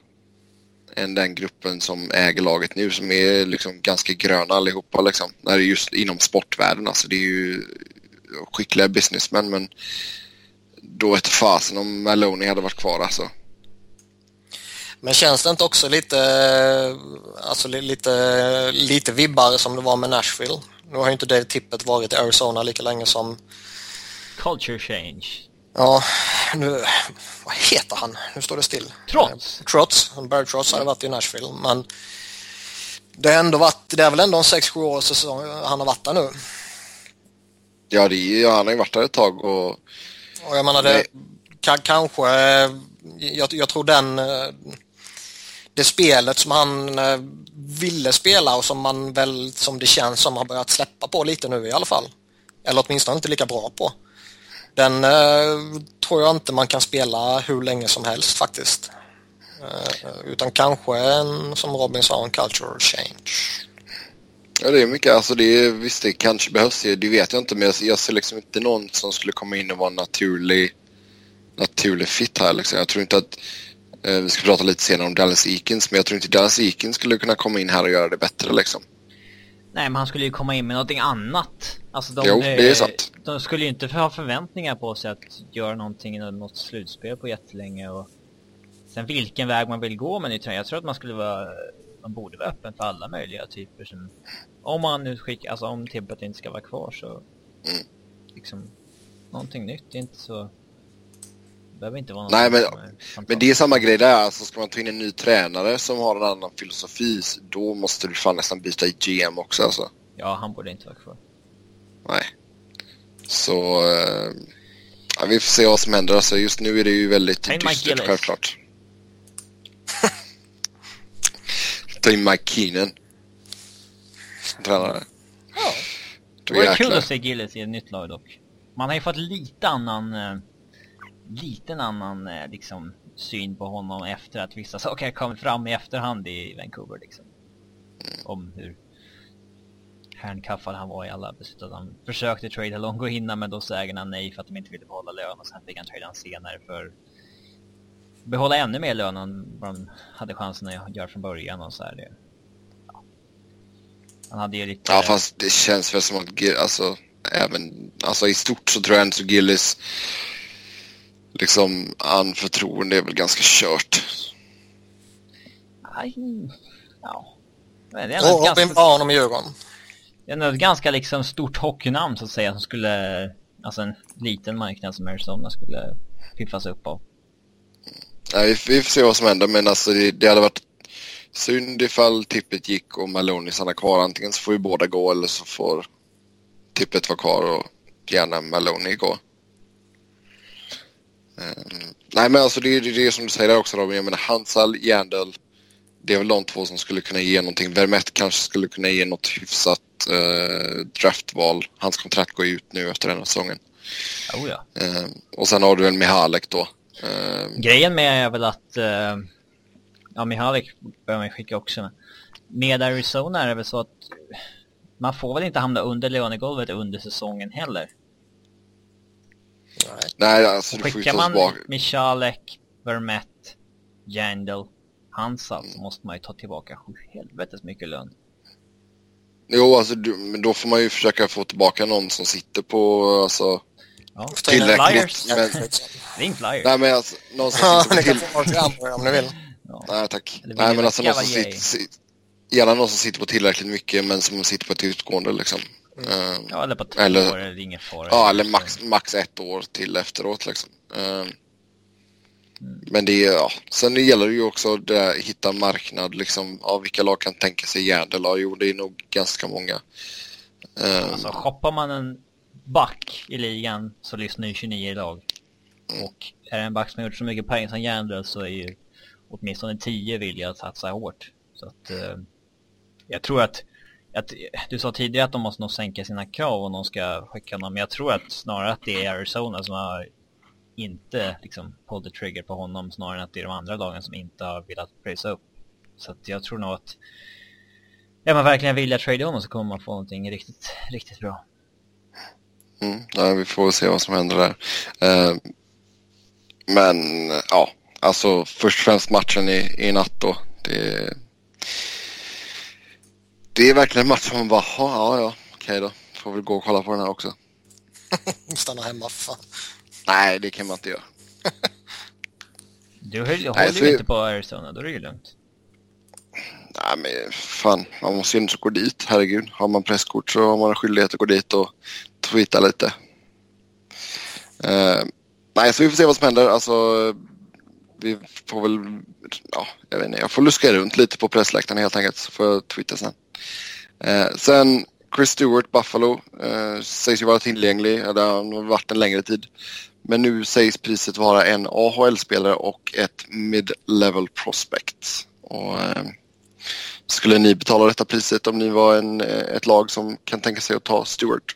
[0.95, 5.31] än den gruppen som äger laget nu som är liksom ganska gröna allihopa liksom.
[5.41, 7.07] När det är just inom sportvärlden alltså.
[7.07, 7.63] Det är ju
[8.53, 9.69] skickliga businessmän men
[10.81, 13.29] då ett fasen om Maloney hade varit kvar alltså.
[15.03, 16.17] Men känns det inte också lite,
[17.41, 20.59] alltså lite, lite vibbar som det var med Nashville?
[20.91, 23.37] Nu har ju inte det tippet varit i Arizona lika länge som...
[24.37, 25.27] Culture change.
[25.73, 26.03] Ja,
[26.55, 26.69] nu...
[27.45, 28.17] Vad heter han?
[28.35, 28.93] Nu står det still.
[29.11, 29.61] Trots?
[29.71, 30.11] Trots.
[30.29, 31.85] Barry Trots hade varit i Nashville, men...
[33.15, 36.03] Det har ändå varit, det är väl ändå en 6-7 år säsong han har varit
[36.03, 36.29] där nu.
[37.89, 39.69] Ja, det är, ja, han har ju varit där ett tag och...
[40.43, 41.05] Och jag menar det,
[41.61, 42.21] kanske...
[43.17, 44.19] Jag, jag tror den
[45.73, 47.19] det spelet som han eh,
[47.55, 51.47] ville spela och som man väl, som det känns som, har börjat släppa på lite
[51.47, 52.09] nu i alla fall.
[52.63, 53.91] Eller åtminstone inte lika bra på.
[54.75, 58.91] Den eh, tror jag inte man kan spela hur länge som helst faktiskt.
[59.61, 63.31] Eh, utan kanske en, som Robin sa, en cultural change.
[64.61, 65.13] Ja, det är mycket.
[65.13, 66.81] Alltså det är, visst, det kanske behövs.
[66.97, 69.71] Det vet jag inte, men jag, jag ser liksom inte någon som skulle komma in
[69.71, 70.71] och vara naturlig,
[71.57, 72.53] naturlig fit här.
[72.53, 72.77] Liksom.
[72.77, 73.37] Jag tror inte att
[74.03, 76.95] Eh, vi ska prata lite senare om Dallas Eakins, men jag tror inte Dallas Eakins
[76.95, 78.81] skulle kunna komma in här och göra det bättre liksom.
[79.73, 81.77] Nej, men han skulle ju komma in med någonting annat.
[81.91, 83.11] Alltså de, jo, det är sant.
[83.23, 87.89] De skulle ju inte ha förväntningar på sig att göra någonting något slutspel på jättelänge
[87.89, 88.09] och
[88.87, 91.47] sen vilken väg man vill gå med Jag tror att man skulle vara,
[92.01, 94.09] man borde vara öppen för alla möjliga typer som,
[94.63, 97.87] om man nu skickar, alltså om Tibbet inte ska vara kvar så, mm.
[98.35, 98.69] liksom,
[99.31, 100.49] någonting nytt, det är inte så
[101.81, 102.61] behöver inte vara Nej, men,
[103.27, 104.15] men det är samma grej där.
[104.15, 108.07] Alltså, ska man ta in en ny tränare som har en annan filosofi, då måste
[108.07, 109.89] du fan nästan byta GM också alltså.
[110.15, 111.17] Ja, han borde inte vara kvar.
[112.09, 112.23] Nej.
[113.27, 113.81] Så...
[113.81, 114.33] Uh,
[115.19, 116.15] ja, vi får se vad som händer.
[116.15, 118.57] Alltså, just nu är det ju väldigt Ta dystert självklart.
[122.01, 122.91] Ta in Mike Keenan.
[124.43, 125.03] Som tränare.
[125.55, 125.73] Ja.
[126.43, 128.39] Det vore kul att se Gillis i ett nytt lag dock.
[128.77, 130.13] Man har ju fått lite annan...
[130.13, 130.37] Uh
[131.35, 136.27] liten annan eh, liksom, syn på honom efter att vissa saker kommit fram i efterhand
[136.27, 136.99] i Vancouver.
[136.99, 137.25] Liksom.
[138.25, 138.77] Om hur
[140.21, 141.71] handcuffad han var i alla beslut.
[141.71, 144.85] Han försökte trade Longo innan men då sa ägarna nej för att de inte ville
[144.85, 146.91] behålla lön och sen fick han trade han senare för
[148.23, 151.83] behålla ännu mer lön än vad de hade chansen att göra från början och så
[151.83, 151.95] här.
[151.95, 152.11] Det,
[152.87, 153.03] ja.
[154.29, 154.91] Han hade ju lite...
[154.91, 156.97] Ja fast det känns väl som att alltså
[157.31, 159.77] även, alltså i stort så tror jag inte så Gillis
[161.33, 164.03] liksom an förtroende är väl ganska kört.
[165.81, 166.13] Aj,
[167.01, 167.37] ja.
[167.89, 168.73] Men det är och Robin ganska...
[168.73, 169.53] Brown om Djurgården.
[170.25, 173.23] Det är ett ganska liksom stort hockeynamn så att säga som skulle,
[173.63, 175.95] alltså en liten marknad som Arizona skulle
[176.37, 177.01] piffas upp av.
[178.33, 180.61] Ja, vi, vi får se vad som händer men alltså det, det hade varit
[181.31, 184.03] synd ifall tippet gick och Maloney stannar kvar.
[184.03, 185.85] Antingen så får vi båda gå eller så får
[186.73, 187.65] tippet vara kvar och
[188.11, 189.17] gärna Maloney gå.
[191.35, 191.79] Um,
[192.13, 193.95] nej men alltså det är det, det som du säger där också Robin.
[193.95, 195.33] Jag menar Hansal, Järndal.
[196.03, 197.73] Det är väl de två som skulle kunna ge någonting.
[197.73, 201.65] Vermette kanske skulle kunna ge något hyfsat uh, draftval.
[201.77, 203.59] Hans kontrakt går ut nu efter den här säsongen.
[204.33, 204.65] Oh ja.
[204.81, 205.05] Uh,
[205.37, 206.67] och sen har du väl Mihalek då.
[207.57, 208.77] Grejen med är väl att
[210.15, 211.91] Ja, Mihalek bör man skicka också med.
[212.47, 213.87] Med Arizona är det väl så att
[214.97, 217.89] man får väl inte hamna under lönegolvet under säsongen heller.
[219.89, 221.57] Nej, Nej alltså ju man tillbaka...
[221.67, 223.49] Michalek, Vermette,
[225.17, 226.79] Jandel, Hansal så måste man ju ta tillbaka
[227.13, 228.13] helvetes mycket lön.
[229.47, 233.03] Jo, alltså du, men då får man ju försöka få tillbaka någon som sitter på,
[233.23, 233.61] alltså...
[234.15, 234.27] Ja.
[234.43, 235.25] Tillräckligt.
[235.27, 235.49] Men...
[236.17, 236.65] Ring flyers.
[236.65, 238.57] Nej men alltså, någon som sitter på till...
[238.93, 239.29] om ni vill.
[239.67, 239.85] Ja.
[239.87, 240.41] Nej tack.
[240.45, 241.87] Nej men alltså någon som sitter,
[242.49, 245.59] gärna någon som sitter på tillräckligt mycket men som sitter på ett utgående liksom.
[245.97, 246.45] Mm.
[246.49, 248.07] ja, eller på två eller, år är det ingen fara.
[248.11, 250.69] Ja, eller max, max ett år till efteråt liksom.
[252.63, 253.49] Men det är, ja.
[253.71, 256.59] Sen gäller det ju också att hitta marknad liksom.
[256.61, 258.21] Ja, vilka lag kan tänka sig Järndel?
[258.37, 259.73] Jo, det är nog ganska många.
[260.83, 262.21] Uh, alltså, shoppar man en
[262.63, 265.21] back i ligan så lyssnar ju 29 lag.
[265.93, 266.03] Mm.
[266.03, 268.47] Och är det en back som har gjort så mycket poäng som Järndel så är
[268.47, 268.75] ju
[269.29, 271.31] åtminstone 10 villiga att satsa hårt.
[271.53, 272.23] Så att, uh,
[273.07, 273.63] jag tror att,
[274.13, 274.33] att,
[274.69, 277.73] du sa tidigare att de måste nog sänka sina krav och de ska skicka honom.
[277.73, 280.07] Men jag tror att snarare att det är Arizona som har
[280.75, 284.01] inte liksom pulled the trigger på honom snarare än att det är de andra lagen
[284.01, 285.41] som inte har velat prisa upp.
[285.97, 286.97] Så att jag tror nog att
[288.25, 291.45] är man verkligen vilja trade honom så kommer man få någonting riktigt, riktigt bra.
[292.81, 294.55] Mm, ja, vi får se vad som händer där.
[295.01, 295.35] Eh,
[296.65, 296.97] men
[297.49, 300.37] ja, alltså först och främst matchen i, i natt då.
[300.63, 301.13] Det,
[303.53, 305.91] det är verkligen en match som man bara, ja ja, okej då.
[306.13, 307.33] Får väl gå och kolla på den här också.
[308.55, 309.45] Stanna hemma för fan.
[310.11, 311.03] Nej, det kan man inte göra.
[313.03, 315.35] Du höll, håller ju inte på Arizona, då är det ju lugnt.
[316.75, 319.49] Nej men fan, man måste ju inte gå dit, herregud.
[319.51, 321.69] Har man presskort så har man skyldighet att gå dit och
[322.19, 322.85] tweeta lite.
[324.65, 325.03] Uh,
[325.55, 326.49] nej, så vi får se vad som händer.
[326.49, 326.73] Alltså,
[328.01, 329.01] vi får väl,
[329.51, 332.45] ja, jag vet inte, jag får luska runt lite på pressläktaren helt enkelt så får
[332.45, 333.13] jag tweeta sen.
[334.07, 336.11] Uh, sen Chris Stewart, Buffalo,
[336.43, 339.45] uh, sägs ju vara tillgänglig, det har varit en längre tid.
[340.01, 345.27] Men nu sägs priset vara en AHL-spelare och ett mid-level prospect.
[345.41, 345.77] Och,
[347.07, 350.75] skulle ni betala detta priset om ni var en, ett lag som kan tänka sig
[350.75, 351.55] att ta Stewart?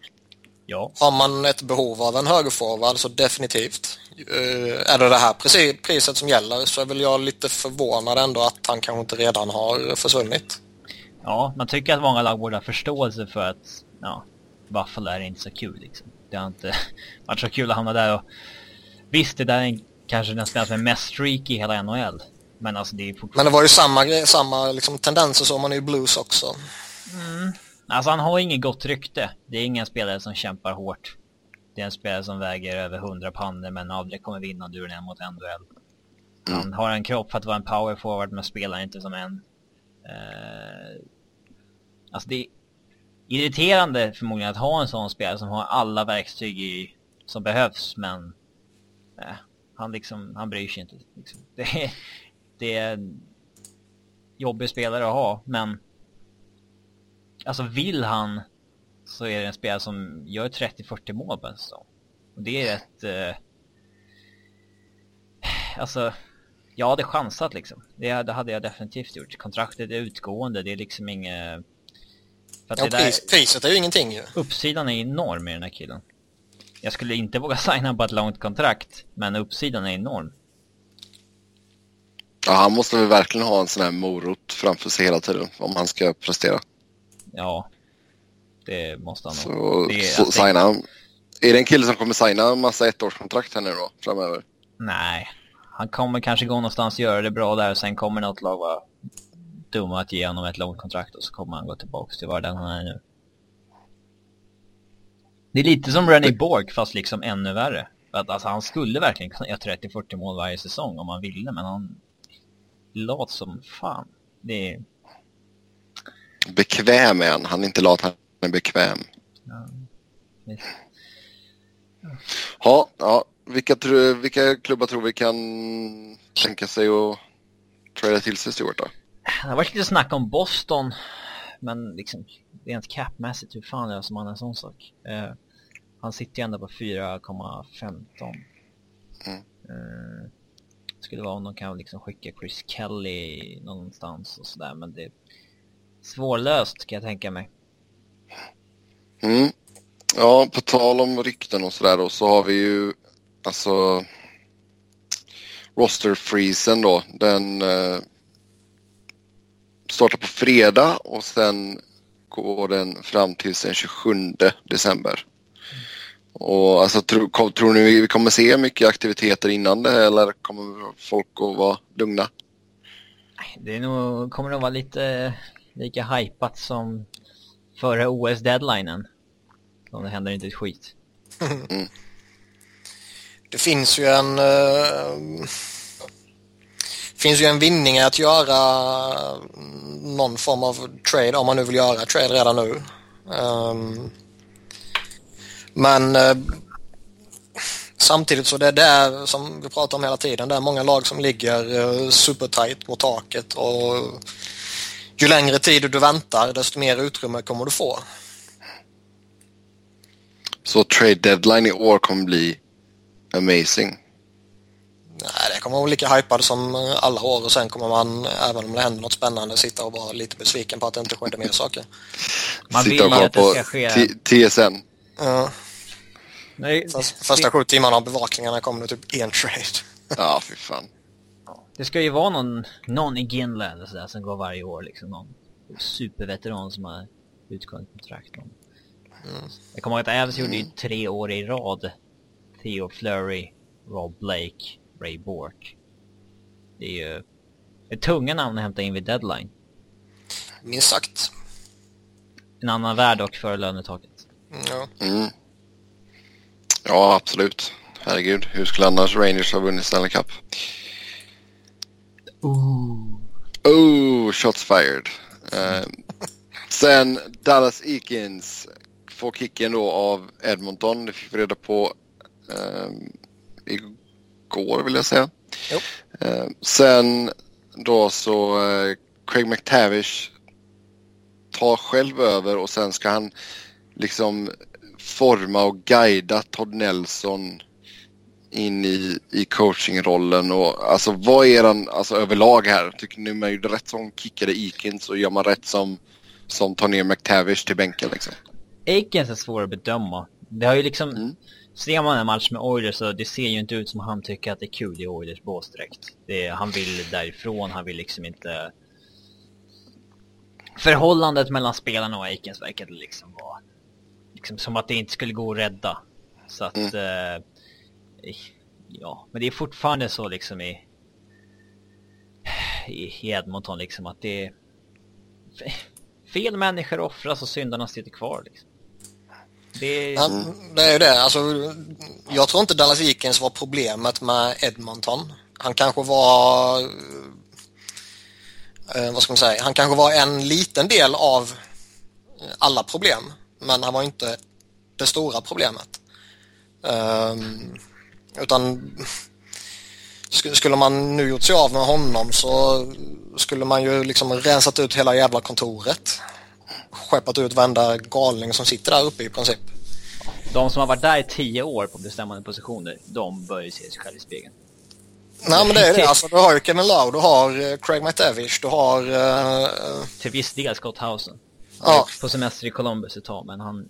[0.65, 0.91] Ja.
[0.99, 3.99] Har man ett behov av en högerforward så definitivt.
[4.31, 5.33] Uh, är det det här
[5.81, 9.49] priset som gäller så är väl jag lite förvånad ändå att han kanske inte redan
[9.49, 10.61] har försvunnit.
[11.25, 14.23] Ja, man tycker att många lag borde ha förståelse för att ja,
[14.69, 16.07] Buffalo är inte så kul liksom.
[16.31, 16.75] Det har inte
[17.25, 18.21] varit så kul att hamna där och
[19.09, 22.21] visst, det där är kanske den spelare som är mest streaky i hela NHL.
[22.59, 25.81] Men alltså det är Men det var ju samma, samma liksom, tendenser som man i
[25.81, 26.45] Blues också.
[27.13, 27.53] Mm.
[27.87, 29.29] Alltså han har inget gott rykte.
[29.47, 31.17] Det är ingen spelare som kämpar hårt.
[31.75, 35.03] Det är en spelare som väger över 100 pannor men aldrig kommer vinna duren en
[35.03, 35.61] mot en duell.
[36.49, 36.73] Han mm.
[36.73, 39.41] har en kropp för att vara en power forward men spelar inte som en.
[40.05, 41.01] Uh,
[42.15, 42.45] alltså det är
[43.27, 48.33] irriterande förmodligen att ha en sån spelare som har alla verktyg i, som behövs men
[49.17, 49.35] nej,
[49.75, 50.95] han liksom, han bryr sig inte.
[51.15, 51.41] Liksom.
[51.55, 51.93] Det, är,
[52.57, 53.21] det är en
[54.37, 55.79] jobbig spelare att ha men
[57.45, 58.41] alltså vill han
[59.05, 61.85] så är det en spelare som gör 30-40 mål på en säsong.
[62.35, 63.03] Och det är rätt...
[63.03, 63.35] Eh,
[65.77, 66.13] alltså,
[66.75, 67.83] jag hade chansat liksom.
[67.95, 69.37] Det, det hade jag definitivt gjort.
[69.37, 71.65] Kontraktet är utgående, det är liksom inget...
[72.67, 74.21] För ja, pris, priset är ju ingenting ju.
[74.33, 76.01] Uppsidan är enorm med den här killen.
[76.81, 80.33] Jag skulle inte våga signa på ett långt kontrakt, men uppsidan är enorm.
[82.47, 85.75] Ja, han måste väl verkligen ha en sån här morot framför sig hela tiden om
[85.75, 86.59] han ska prestera
[87.35, 87.69] ja,
[88.65, 89.93] det måste han nog.
[89.93, 90.75] Så, så signa.
[91.41, 94.43] Är det en kille som kommer signa en massa ettårskontrakt här nu då, framöver?
[94.79, 95.27] Nej,
[95.71, 98.57] han kommer kanske gå någonstans och göra det bra där och sen kommer något lag
[98.57, 98.79] vara
[99.75, 102.41] dumma att ge honom ett långt kontrakt och så kommer han gå tillbaka till var
[102.41, 102.99] den han är nu.
[105.51, 107.87] Det är lite som Rennie Borg fast liksom ännu värre.
[108.11, 111.51] För att alltså, han skulle verkligen kunna göra 30-40 mål varje säsong om han ville
[111.51, 111.95] men han
[112.93, 114.07] lat som fan.
[114.41, 114.83] Det är
[116.55, 117.45] Bekväm är han.
[117.45, 118.97] Han är inte lat, han är bekväm.
[119.43, 119.67] Ja,
[122.59, 122.89] ja.
[122.97, 123.75] ja vilka,
[124.21, 125.35] vilka klubbar tror vi kan
[126.43, 127.17] tänka sig att
[128.01, 128.85] trada till sig Stewart då?
[129.25, 130.93] Det har varit lite snack om Boston.
[131.59, 132.25] Men liksom
[132.65, 134.93] rent capmässigt, hur fan löser man en sån sak?
[135.09, 135.33] Uh,
[136.01, 138.35] han sitter ju ändå på 4,15.
[139.25, 139.39] Mm.
[139.69, 140.29] Uh,
[140.99, 145.11] skulle vara om de kan liksom skicka Chris Kelly någonstans och sådär men det
[146.01, 147.49] svårlöst kan jag tänka mig.
[149.21, 149.49] Mm.
[150.15, 152.93] Ja, på tal om rykten och sådär då så har vi ju
[153.43, 154.03] alltså
[155.75, 157.03] rosterfreezen då.
[157.13, 157.97] Den eh,
[159.89, 161.79] startar på fredag och sen
[162.29, 164.13] går den fram till den 27
[164.63, 165.25] december.
[166.33, 171.27] Och alltså, tro, tror ni vi kommer se mycket aktiviteter innan det eller kommer folk
[171.35, 172.29] att vara lugna?
[173.59, 175.33] Det är nog, kommer nog vara lite
[175.73, 177.05] lika hypat som
[177.79, 179.07] före OS-deadlinen.
[179.91, 180.95] Så det händer inte ett skit.
[181.69, 181.87] Mm.
[183.49, 184.39] Det finns ju en...
[184.39, 185.45] Uh,
[187.25, 188.59] finns ju en vinning att göra
[189.57, 192.81] mm, någon form av trade om man nu vill göra trade redan nu.
[193.35, 194.11] Um,
[195.73, 196.37] men uh,
[197.97, 200.49] samtidigt så det är det som vi pratar om hela tiden.
[200.49, 204.21] Det är många lag som ligger uh, supertight mot taket och
[205.17, 207.99] ju längre tid du väntar desto mer utrymme kommer du få.
[210.63, 212.59] Så trade deadline i år kommer bli
[213.33, 214.04] amazing?
[215.21, 218.73] Nej, det kommer vara lika hypad som alla år och sen kommer man, även om
[218.73, 221.47] det händer något spännande, sitta och vara lite besviken på att det inte skedde mer
[221.47, 221.85] saker.
[222.69, 224.49] Man vill Sitta och ju kolla att det på ska ske...
[224.49, 224.75] TSN.
[225.17, 225.49] Ja,
[226.55, 229.63] Nej, fast första sju timmarna av bevakningarna kommer det typ en trade.
[230.17, 230.85] Ja, fy fan.
[231.77, 235.09] Det ska ju vara någon, någon i Ginland sådär som går varje år liksom.
[235.09, 235.33] Någon
[235.79, 237.07] superveteran som har
[237.49, 238.35] utgående kontrakt.
[238.35, 238.49] Någon.
[239.73, 241.91] Jag kommer ihåg att Avs gjorde ju tre år i rad.
[242.63, 243.51] Theo Fleury,
[243.89, 244.65] Rob Blake,
[245.01, 245.77] Ray Bork.
[246.79, 247.23] Det är ju
[247.89, 249.49] är tunga namn att hämta in vid deadline.
[250.63, 251.31] Minst sagt.
[252.61, 254.27] En annan värld och före lönetaket.
[254.69, 254.87] Ja.
[255.05, 255.29] Mm.
[256.83, 257.73] Ja, absolut.
[257.99, 260.31] Herregud, hur skulle annars Rangers ha vunnit Stanley Cup?
[262.41, 263.19] Ooh.
[263.63, 265.09] Oh, shots fired.
[265.51, 265.85] Eh,
[266.69, 268.67] sen Dallas Eakins
[269.11, 271.05] får kicken då av Edmonton.
[271.05, 271.93] Det fick vi reda på
[272.49, 272.89] eh,
[274.55, 275.29] igår vill jag säga.
[275.71, 275.79] Jo.
[276.19, 277.31] Eh, sen
[277.75, 278.95] då så eh,
[279.27, 280.31] Craig McTavish
[281.51, 283.31] tar själv över och sen ska han
[283.95, 284.49] liksom
[284.99, 287.61] forma och guida Todd Nelson
[288.51, 292.91] in i, i coachingrollen och alltså vad är han alltså överlag här?
[292.91, 295.97] Tycker ni man gjorde rätt som kickade Eakins så gör man rätt som,
[296.47, 298.33] som tar ner McTavish till bänken liksom?
[298.87, 300.27] Aikens är svår att bedöma.
[300.49, 301.09] Det har ju liksom...
[301.09, 301.35] Mm.
[301.75, 304.51] Ser man en match med Oilers så det ser ju inte ut som han tycker
[304.51, 306.17] att det är kul i Oilers bås direkt.
[306.25, 308.71] Det är, han vill därifrån, han vill liksom inte...
[310.79, 313.59] Förhållandet mellan spelarna och Aikens verkade liksom vara...
[314.33, 315.97] Liksom som att det inte skulle gå att rädda.
[316.47, 316.93] Så att...
[316.93, 317.43] Eh,
[318.87, 320.87] ja, men det är fortfarande så liksom i...
[322.87, 324.53] I i Edmonton liksom att det är...
[326.33, 328.69] Fel människor offras och syndarna sitter kvar liksom.
[329.79, 330.45] Det är...
[330.75, 331.21] Det är ju det.
[331.21, 331.73] Alltså,
[332.29, 335.33] jag tror inte Dallas Eakins var problemet med Edmonton.
[335.57, 336.79] Han kanske var...
[338.95, 339.63] Eh, vad ska man säga?
[339.63, 341.51] Han kanske var en liten del av
[342.41, 343.33] eh, alla problem.
[343.59, 344.37] Men han var inte
[344.95, 345.99] det stora problemet.
[346.81, 347.77] Um,
[348.37, 348.91] utan
[350.29, 352.85] skulle man nu gjort sig av med honom så
[353.37, 356.21] skulle man ju liksom rensat ut hela jävla kontoret.
[356.95, 359.59] Skeppat ut varenda galning som sitter där uppe i princip.
[360.53, 363.91] De som har varit där i tio år på bestämmande positioner, de bör ju se
[363.91, 364.53] sig själva i spegeln.
[365.49, 366.07] Nej men det är det.
[366.07, 369.01] Alltså, du har ju Kevin Lowe, du har eh, Craig McTavish, du har...
[369.01, 371.39] Uh, Till viss del Scott Housen.
[371.81, 372.07] Ja.
[372.21, 373.89] På semester i Columbus ett tag, men han...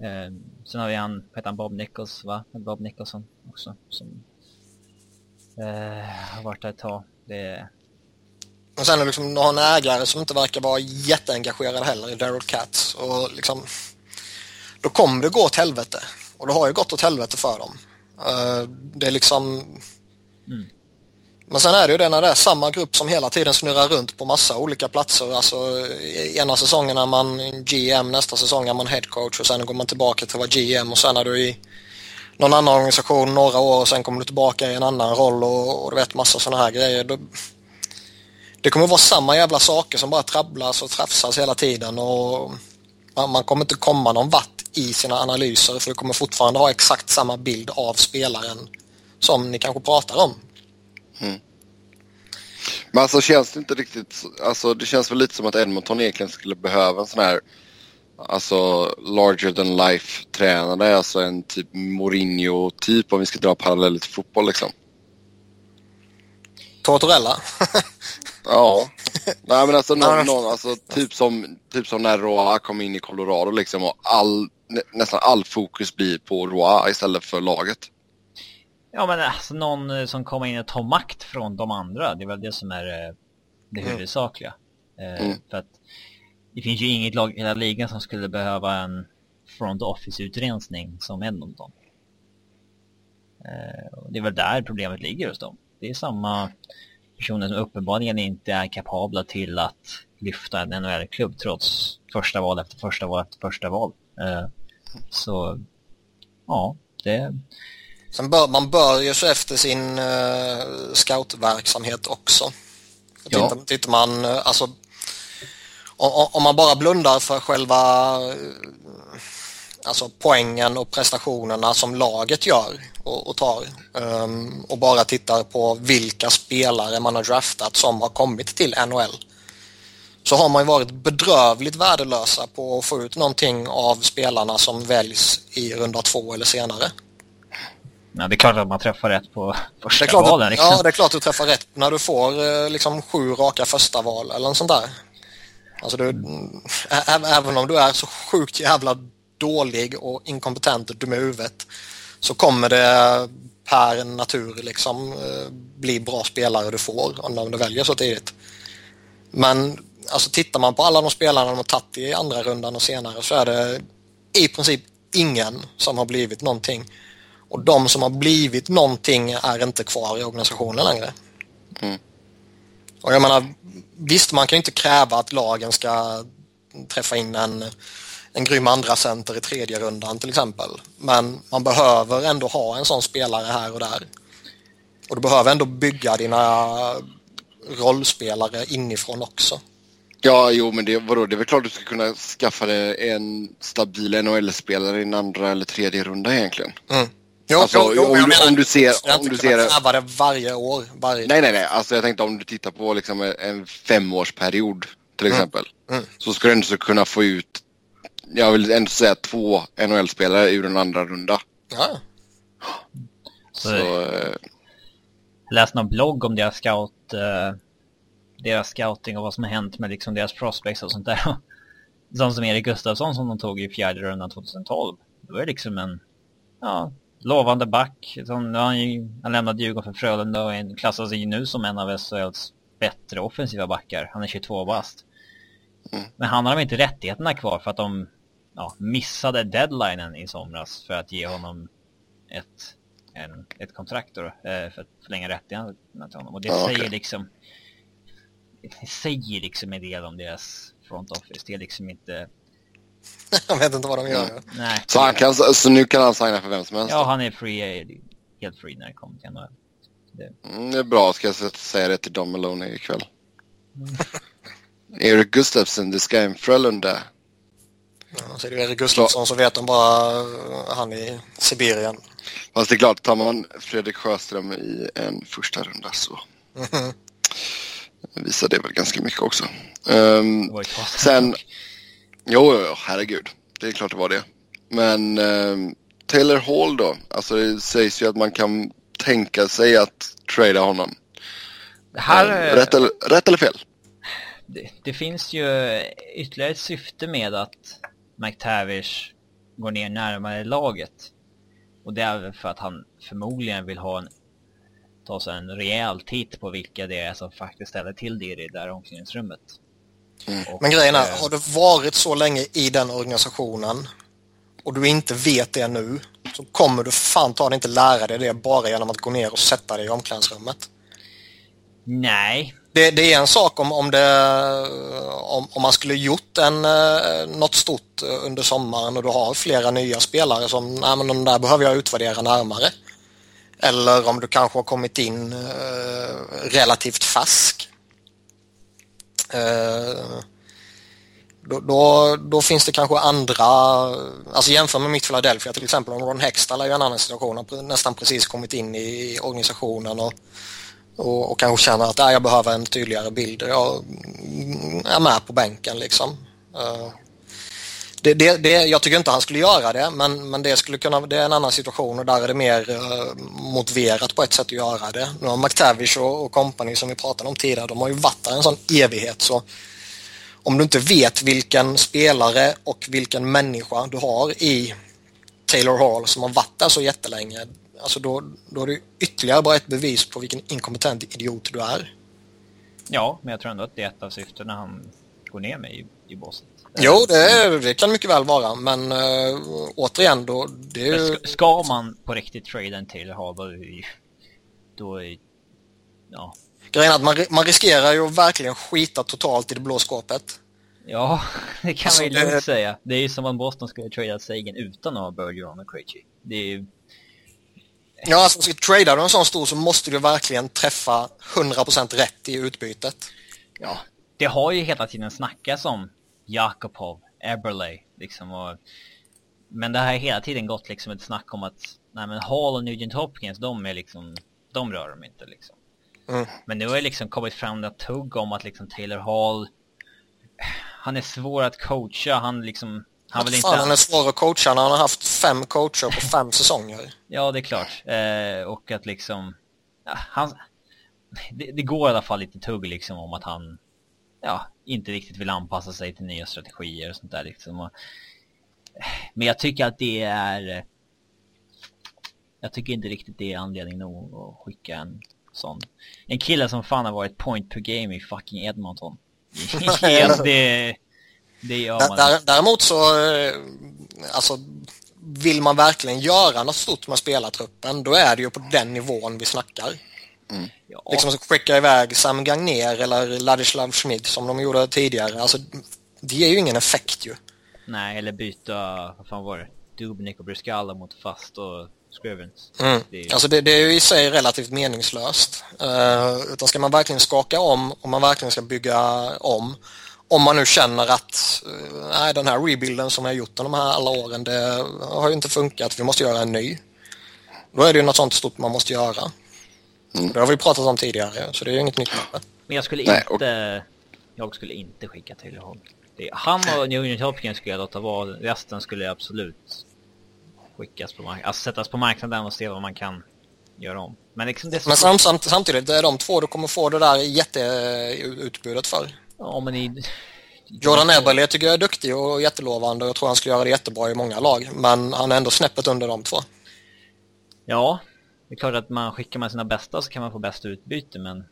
[0.00, 0.32] Eh,
[0.64, 2.44] sen har vi han, heter han, Bob Nichols, va?
[2.52, 4.24] Bob Nicholson också, som...
[5.58, 6.04] Eh,
[6.34, 7.02] har varit där ett tag.
[7.24, 7.68] Det,
[8.78, 12.94] och sen liksom, har en ägare som inte verkar vara jätteengagerad heller i Daryl Katz.
[12.94, 13.62] Och liksom,
[14.80, 16.02] då kommer det gå åt helvete.
[16.36, 17.78] Och det har ju gått åt helvete för dem.
[18.18, 19.58] Uh, det är liksom...
[20.48, 20.66] Mm.
[21.46, 23.88] Men sen är det ju det när det är samma grupp som hela tiden snurrar
[23.88, 25.34] runt på massa olika platser.
[25.34, 25.56] Alltså
[26.34, 30.26] ena säsongen är man GM, nästa säsong är man headcoach och sen går man tillbaka
[30.26, 31.58] till att vara GM och sen är du i
[32.36, 35.84] någon annan organisation några år och sen kommer du tillbaka i en annan roll och,
[35.84, 37.04] och du vet massa sådana här grejer.
[37.04, 37.18] Då,
[38.60, 42.52] det kommer vara samma jävla saker som bara trabblas och trafsas hela tiden och
[43.14, 47.10] man, kommer inte komma någon vart i sina analyser för du kommer fortfarande ha exakt
[47.10, 48.58] samma bild av spelaren
[49.18, 50.34] som ni kanske pratar om.
[52.92, 56.32] Men alltså känns det inte riktigt, alltså det känns väl lite som att Edmonton egentligen
[56.32, 57.40] skulle behöva en sån här
[58.28, 63.98] Alltså larger than life tränare, alltså en typ Mourinho typ om vi ska dra paralleller
[63.98, 64.72] till fotboll liksom.
[66.82, 67.42] Tortorella?
[68.50, 68.88] Ja.
[69.42, 72.98] Nej men alltså, någon, någon, alltså typ, som, typ som när Roa kom in i
[72.98, 77.78] Colorado liksom och all, nä, nästan all fokus blir på Roa istället för laget.
[78.92, 82.24] ja men alltså någon eh, som kommer in och tar makt från de andra, det
[82.24, 83.14] är väl det som är eh,
[83.70, 83.92] det Mm.
[83.92, 84.54] huvudsakliga.
[85.00, 85.38] Eh, Mm.
[85.50, 85.66] För att
[86.54, 89.06] det finns ju inget lag i hela ligan som skulle behöva en
[89.58, 91.72] front office-utrensning som Edmonton.
[93.44, 95.56] Eh, och det är väl där problemet ligger hos dem.
[95.80, 96.50] Det är samma
[97.20, 99.74] personer som uppenbarligen inte är kapabla till att
[100.18, 103.92] lyfta en NHL-klubb trots första val efter första val efter första val.
[104.20, 104.48] Eh,
[105.10, 105.58] så,
[106.46, 107.32] ja, det...
[108.10, 112.52] Sen bör, man bör ju se efter sin uh, scoutverksamhet också.
[113.28, 113.48] Ja.
[113.48, 114.64] Tittar, tittar man, eh, alltså
[115.96, 118.16] om, om man bara blundar för själva
[119.90, 123.62] alltså poängen och prestationerna som laget gör och, och tar
[123.98, 129.24] ehm, och bara tittar på vilka spelare man har draftat som har kommit till NHL
[130.22, 134.84] så har man ju varit bedrövligt värdelösa på att få ut någonting av spelarna som
[134.84, 136.92] väljs i runda två eller senare.
[138.12, 140.50] Ja, det är klart att man träffar rätt på Det första klart valen.
[140.50, 140.68] Liksom.
[140.70, 143.64] ja, det är klart att du träffar rätt när du får eh, liksom sju raka
[143.64, 144.90] första val eller något sånt där.
[145.82, 146.10] Alltså du,
[146.90, 148.96] ä- även om du är så sjukt jävla
[149.40, 151.66] dålig och inkompetent och dum i huvudet
[152.20, 153.28] så kommer det
[153.64, 158.34] per natur liksom eh, bli bra spelare du får om du väljer så tidigt.
[159.30, 162.82] Men alltså tittar man på alla de spelarna de har tagit i andra rundan och
[162.82, 163.80] senare så är det
[164.32, 164.80] i princip
[165.14, 166.84] ingen som har blivit någonting.
[167.50, 171.12] Och de som har blivit någonting är inte kvar i organisationen längre.
[171.80, 171.98] Mm.
[173.02, 173.54] Och jag menar,
[173.96, 176.24] visst man kan inte kräva att lagen ska
[176.88, 177.64] träffa in en,
[178.34, 180.70] en grym andra center i tredje rundan till exempel.
[180.98, 184.06] Men man behöver ändå ha en sån spelare här och där.
[185.08, 186.66] Och du behöver ändå bygga dina
[187.78, 189.60] rollspelare inifrån också.
[190.20, 193.48] Ja, jo, men det, vadå, det är väl klart du ska kunna skaffa dig en
[193.60, 196.72] stabil NHL-spelare i en andra eller tredje runda egentligen.
[196.90, 197.08] Mm.
[197.48, 200.84] Jo, Alltså, jo, jo, om menar, om du ser- om du ser- det varje år.
[201.00, 201.26] Varje...
[201.26, 201.64] Nej, nej, nej.
[201.64, 205.64] Alltså jag tänkte om du tittar på liksom en femårsperiod till exempel.
[205.90, 206.04] Mm.
[206.18, 207.60] Så ska du ändå kunna få ut,
[208.34, 211.38] jag vill ändå säga två NHL-spelare ur en andra runda.
[211.70, 211.98] Ja.
[213.52, 214.34] Så, Så, eh,
[215.48, 217.56] Jag läste någon blogg om deras scout, eh,
[218.38, 221.20] deras scouting och vad som har hänt med liksom deras prospects och sånt där.
[222.16, 224.96] Sån som Erik Gustafsson som de tog i fjärde rundan 2012.
[225.20, 226.00] Det var ju liksom en,
[226.60, 228.18] ja, lovande back.
[228.26, 231.98] Som, han, ju- han lämnade Djurgården för Frölunda och klassas ju nu som en av
[231.98, 234.10] SHLs bättre offensiva backar.
[234.12, 235.04] Han är 22 bast.
[235.92, 236.04] Mm.
[236.16, 238.06] Men han har de inte rättigheterna kvar för att de
[238.54, 241.68] ja, missade deadlinen i somras för att ge honom
[242.30, 242.76] ett,
[243.14, 246.34] en, ett kontrakt då, eh, för att förlänga rättigheterna till honom.
[246.34, 247.28] Och det Ja, säger liksom
[248.62, 251.40] det säger liksom en del om deras front office.
[251.46, 252.28] Det är liksom inte...
[253.48, 254.30] Jag vet inte vad de gör.
[254.30, 254.42] Mm.
[254.56, 254.84] Nej.
[254.86, 256.90] så, han kan, så nu kan han signa för vem som helst?
[256.90, 258.00] Ja, han är free,
[258.40, 259.48] helt free när det kommer till NHL.
[260.44, 263.04] Mm, det är bra, ska jag säga det till Dom Maloney ikväll.
[265.00, 266.98] Erik Gustafsson, det ska en Frölunda.
[268.10, 271.96] Ja, så är det Erik Gustafsson så vet de bara eh, han i Sibirien.
[272.54, 276.20] Fast det är klart, tar man Fredrik Sjöström i en första runda så
[278.14, 279.44] visar det väl ganska mycket också.
[279.84, 280.86] Tag sedan.
[280.86, 281.34] Sen,
[282.26, 283.28] jo, jo, jo, herregud.
[283.60, 284.22] Det är klart det var det.
[284.68, 285.74] Men ehm,
[286.06, 286.96] Taylor Hall då?
[287.08, 290.94] Alltså det sägs ju att man kan tänka sig att trada honom.
[291.92, 292.26] Det här...
[292.26, 293.58] Ehm, eh, rätt, eller, rätt eller fel?
[294.54, 295.44] det, det finns ju
[296.14, 297.79] ytterligare ett syfte med att
[298.20, 299.14] McTavish
[299.56, 301.12] går ner närmare laget.
[301.84, 304.08] Och det är för att han förmodligen vill ha en
[305.06, 308.34] ta sig en rejäl titt på vilka det är som faktiskt ställer till det i
[308.34, 309.40] det där omklädningsrummet.
[310.26, 310.44] Mm.
[310.52, 313.76] Och, Men grejen är, eh, har du varit så länge i den organisationen
[314.64, 316.00] och du inte vet det nu
[316.36, 319.32] så kommer du fan ta dig inte lära dig det bara genom att gå ner
[319.32, 320.56] och sätta dig i omklädningsrummet.
[321.84, 324.68] Nej, det, det är en sak om, om, det,
[325.22, 329.34] om, om man skulle gjort en, eh, något stort eh, under sommaren och du har
[329.34, 332.70] flera nya spelare som Nej, men de där behöver jag utvärdera närmare.
[333.58, 337.68] Eller om du kanske har kommit in eh, relativt färsk.
[339.32, 340.22] Eh,
[341.42, 343.44] då, då, då finns det kanske andra,
[344.32, 347.36] alltså jämför med mitt Philadelphia till exempel, om Ron Hextall är ju en annan situation,
[347.36, 350.12] han har nästan precis kommit in i organisationen och
[351.00, 353.42] och, och kanske känner att äh, jag behöver en tydligare bild.
[353.48, 353.84] Jag
[354.84, 356.16] är med på bänken liksom.
[356.54, 356.88] Eh,
[358.02, 361.00] det, det, det, jag tycker inte han skulle göra det men, men det, skulle kunna,
[361.00, 364.46] det är en annan situation och där är det mer uh, motiverat på ett sätt
[364.46, 365.08] att göra det.
[365.20, 368.22] Nu har McTavish och, och company som vi pratade om tidigare, de har ju varit
[368.22, 369.42] där en sån evighet så
[370.42, 374.74] om du inte vet vilken spelare och vilken människa du har i
[375.46, 377.38] Taylor Hall som har varit där så jättelänge
[377.82, 381.94] alltså då, då är det ytterligare bara ett bevis på vilken inkompetent idiot du är.
[382.88, 384.90] ja, men jag tror ändå att det är ett av syftena han
[385.30, 386.46] går ner med i, i båset.
[386.78, 388.98] Jo, det, det kan mycket väl vara, men äh,
[389.76, 391.16] återigen då, det är ju...
[391.24, 393.34] ska, man på riktigt trada en Taylor Hall
[394.76, 395.18] då är
[396.10, 396.34] ja,
[396.72, 400.40] Grejen är att man, man riskerar ju att verkligen skita totalt i det blå skåpet.
[400.86, 401.20] ja,
[401.62, 402.78] det kan Alltså, man ju det- lugnt säga.
[402.82, 406.04] Det är ju som om Boston skulle trada Sagan utan att ha Bergeron och Krejci.
[406.22, 406.66] Det är ju,
[408.02, 412.28] Ja, alltså ska tradea du en sån stor så måste du verkligen träffa 100% rätt
[412.28, 412.96] i utbytet.
[413.58, 413.78] ja,
[414.16, 415.90] det har ju hela tiden snackats om
[416.26, 418.56] Jakobov, Eberle, liksom och
[419.48, 422.64] men det har hela tiden gått liksom ett snack om att nej men Hall och
[422.64, 424.16] Nugent Hopkins, de är liksom,
[424.52, 425.56] de rör de inte liksom.
[426.08, 426.26] Mm.
[426.46, 429.48] Men nu har det liksom kommit fram ett tugg om att liksom Taylor Hall,
[430.82, 433.48] han är svår att coacha, han liksom, Han vill inte...
[433.48, 436.94] Fan, han är svår att coacha när han har haft fem coacher på fem säsonger.
[437.06, 437.82] Ja, det är klart.
[437.84, 439.34] Eh, och att liksom...
[439.84, 440.34] Ja, han...
[441.30, 443.58] Det, det går i alla fall lite tugg liksom om att han
[444.22, 447.60] ja, inte riktigt vill anpassa sig till nya strategier och sånt där liksom.
[447.60, 447.70] Och,
[449.14, 450.64] men jag tycker att det är...
[452.40, 455.00] Jag tycker inte riktigt det är anledning nog att skicka en
[455.32, 455.60] sån.
[456.06, 458.96] En kille som fan har varit point per game i fucking Edmonton.
[460.24, 460.76] Det,
[462.24, 463.32] däremot så, eh,
[464.12, 464.38] alltså
[465.04, 469.18] vill man verkligen göra något stort med spelartruppen, då är det ju på den nivån
[469.18, 469.72] vi snackar.
[470.66, 475.20] Ja, Liksom att skicka iväg Sam Gagner eller Ladislav Schmid som de gjorde tidigare.
[475.22, 475.38] Alltså,
[476.00, 477.14] det ger ju ingen effekt ju.
[477.66, 478.54] nej, eller byta,
[478.98, 479.46] vad fan var det?
[479.84, 481.68] Dubnik och Bruscala mot Fast och
[482.02, 482.50] Scrivens.
[482.60, 482.80] Mm.
[482.90, 485.44] Det ju- Alltså det, det är ju i sig relativt meningslöst.
[485.62, 489.56] Uh, utan ska man verkligen skaka om, om man verkligen ska bygga om,
[490.10, 493.70] om man nu känner att uh, nej, den här rebuilden som har gjort de här
[493.70, 496.58] alla åren, det har ju inte funkat, vi måste göra en ny.
[497.52, 499.12] Då är det ju något sånt stort man måste göra.
[499.94, 500.12] Mm.
[500.12, 501.90] Det har vi pratat om tidigare, så det är ju inget nytt.
[502.46, 503.62] Men jag skulle Nej, inte...
[504.14, 505.40] Jag skulle inte skicka till.
[505.96, 508.10] Det, han och New Union Hopkins skulle jag låta vara.
[508.10, 509.66] Resten skulle jag absolut
[510.56, 511.26] skickas på marknaden.
[511.26, 513.02] Alltså sättas på marknaden och se vad man kan
[513.58, 513.96] göra om.
[514.14, 514.68] Men liksom det är så...
[514.68, 518.99] Men sam, sam, samtidigt, det är de två du kommer få det där jätteutbudet för.
[519.20, 519.82] Ja, men i...
[520.46, 523.50] Jordan Eberle tycker jag är duktig och jättelovande och jag tror han skulle göra det
[523.50, 524.48] jättebra i många lag.
[524.54, 526.16] Men han är ändå snäppet under de två.
[527.44, 527.78] Ja,
[528.28, 530.98] det är klart att man skickar man sina bästa så kan man få bästa utbyte,
[530.98, 531.24] men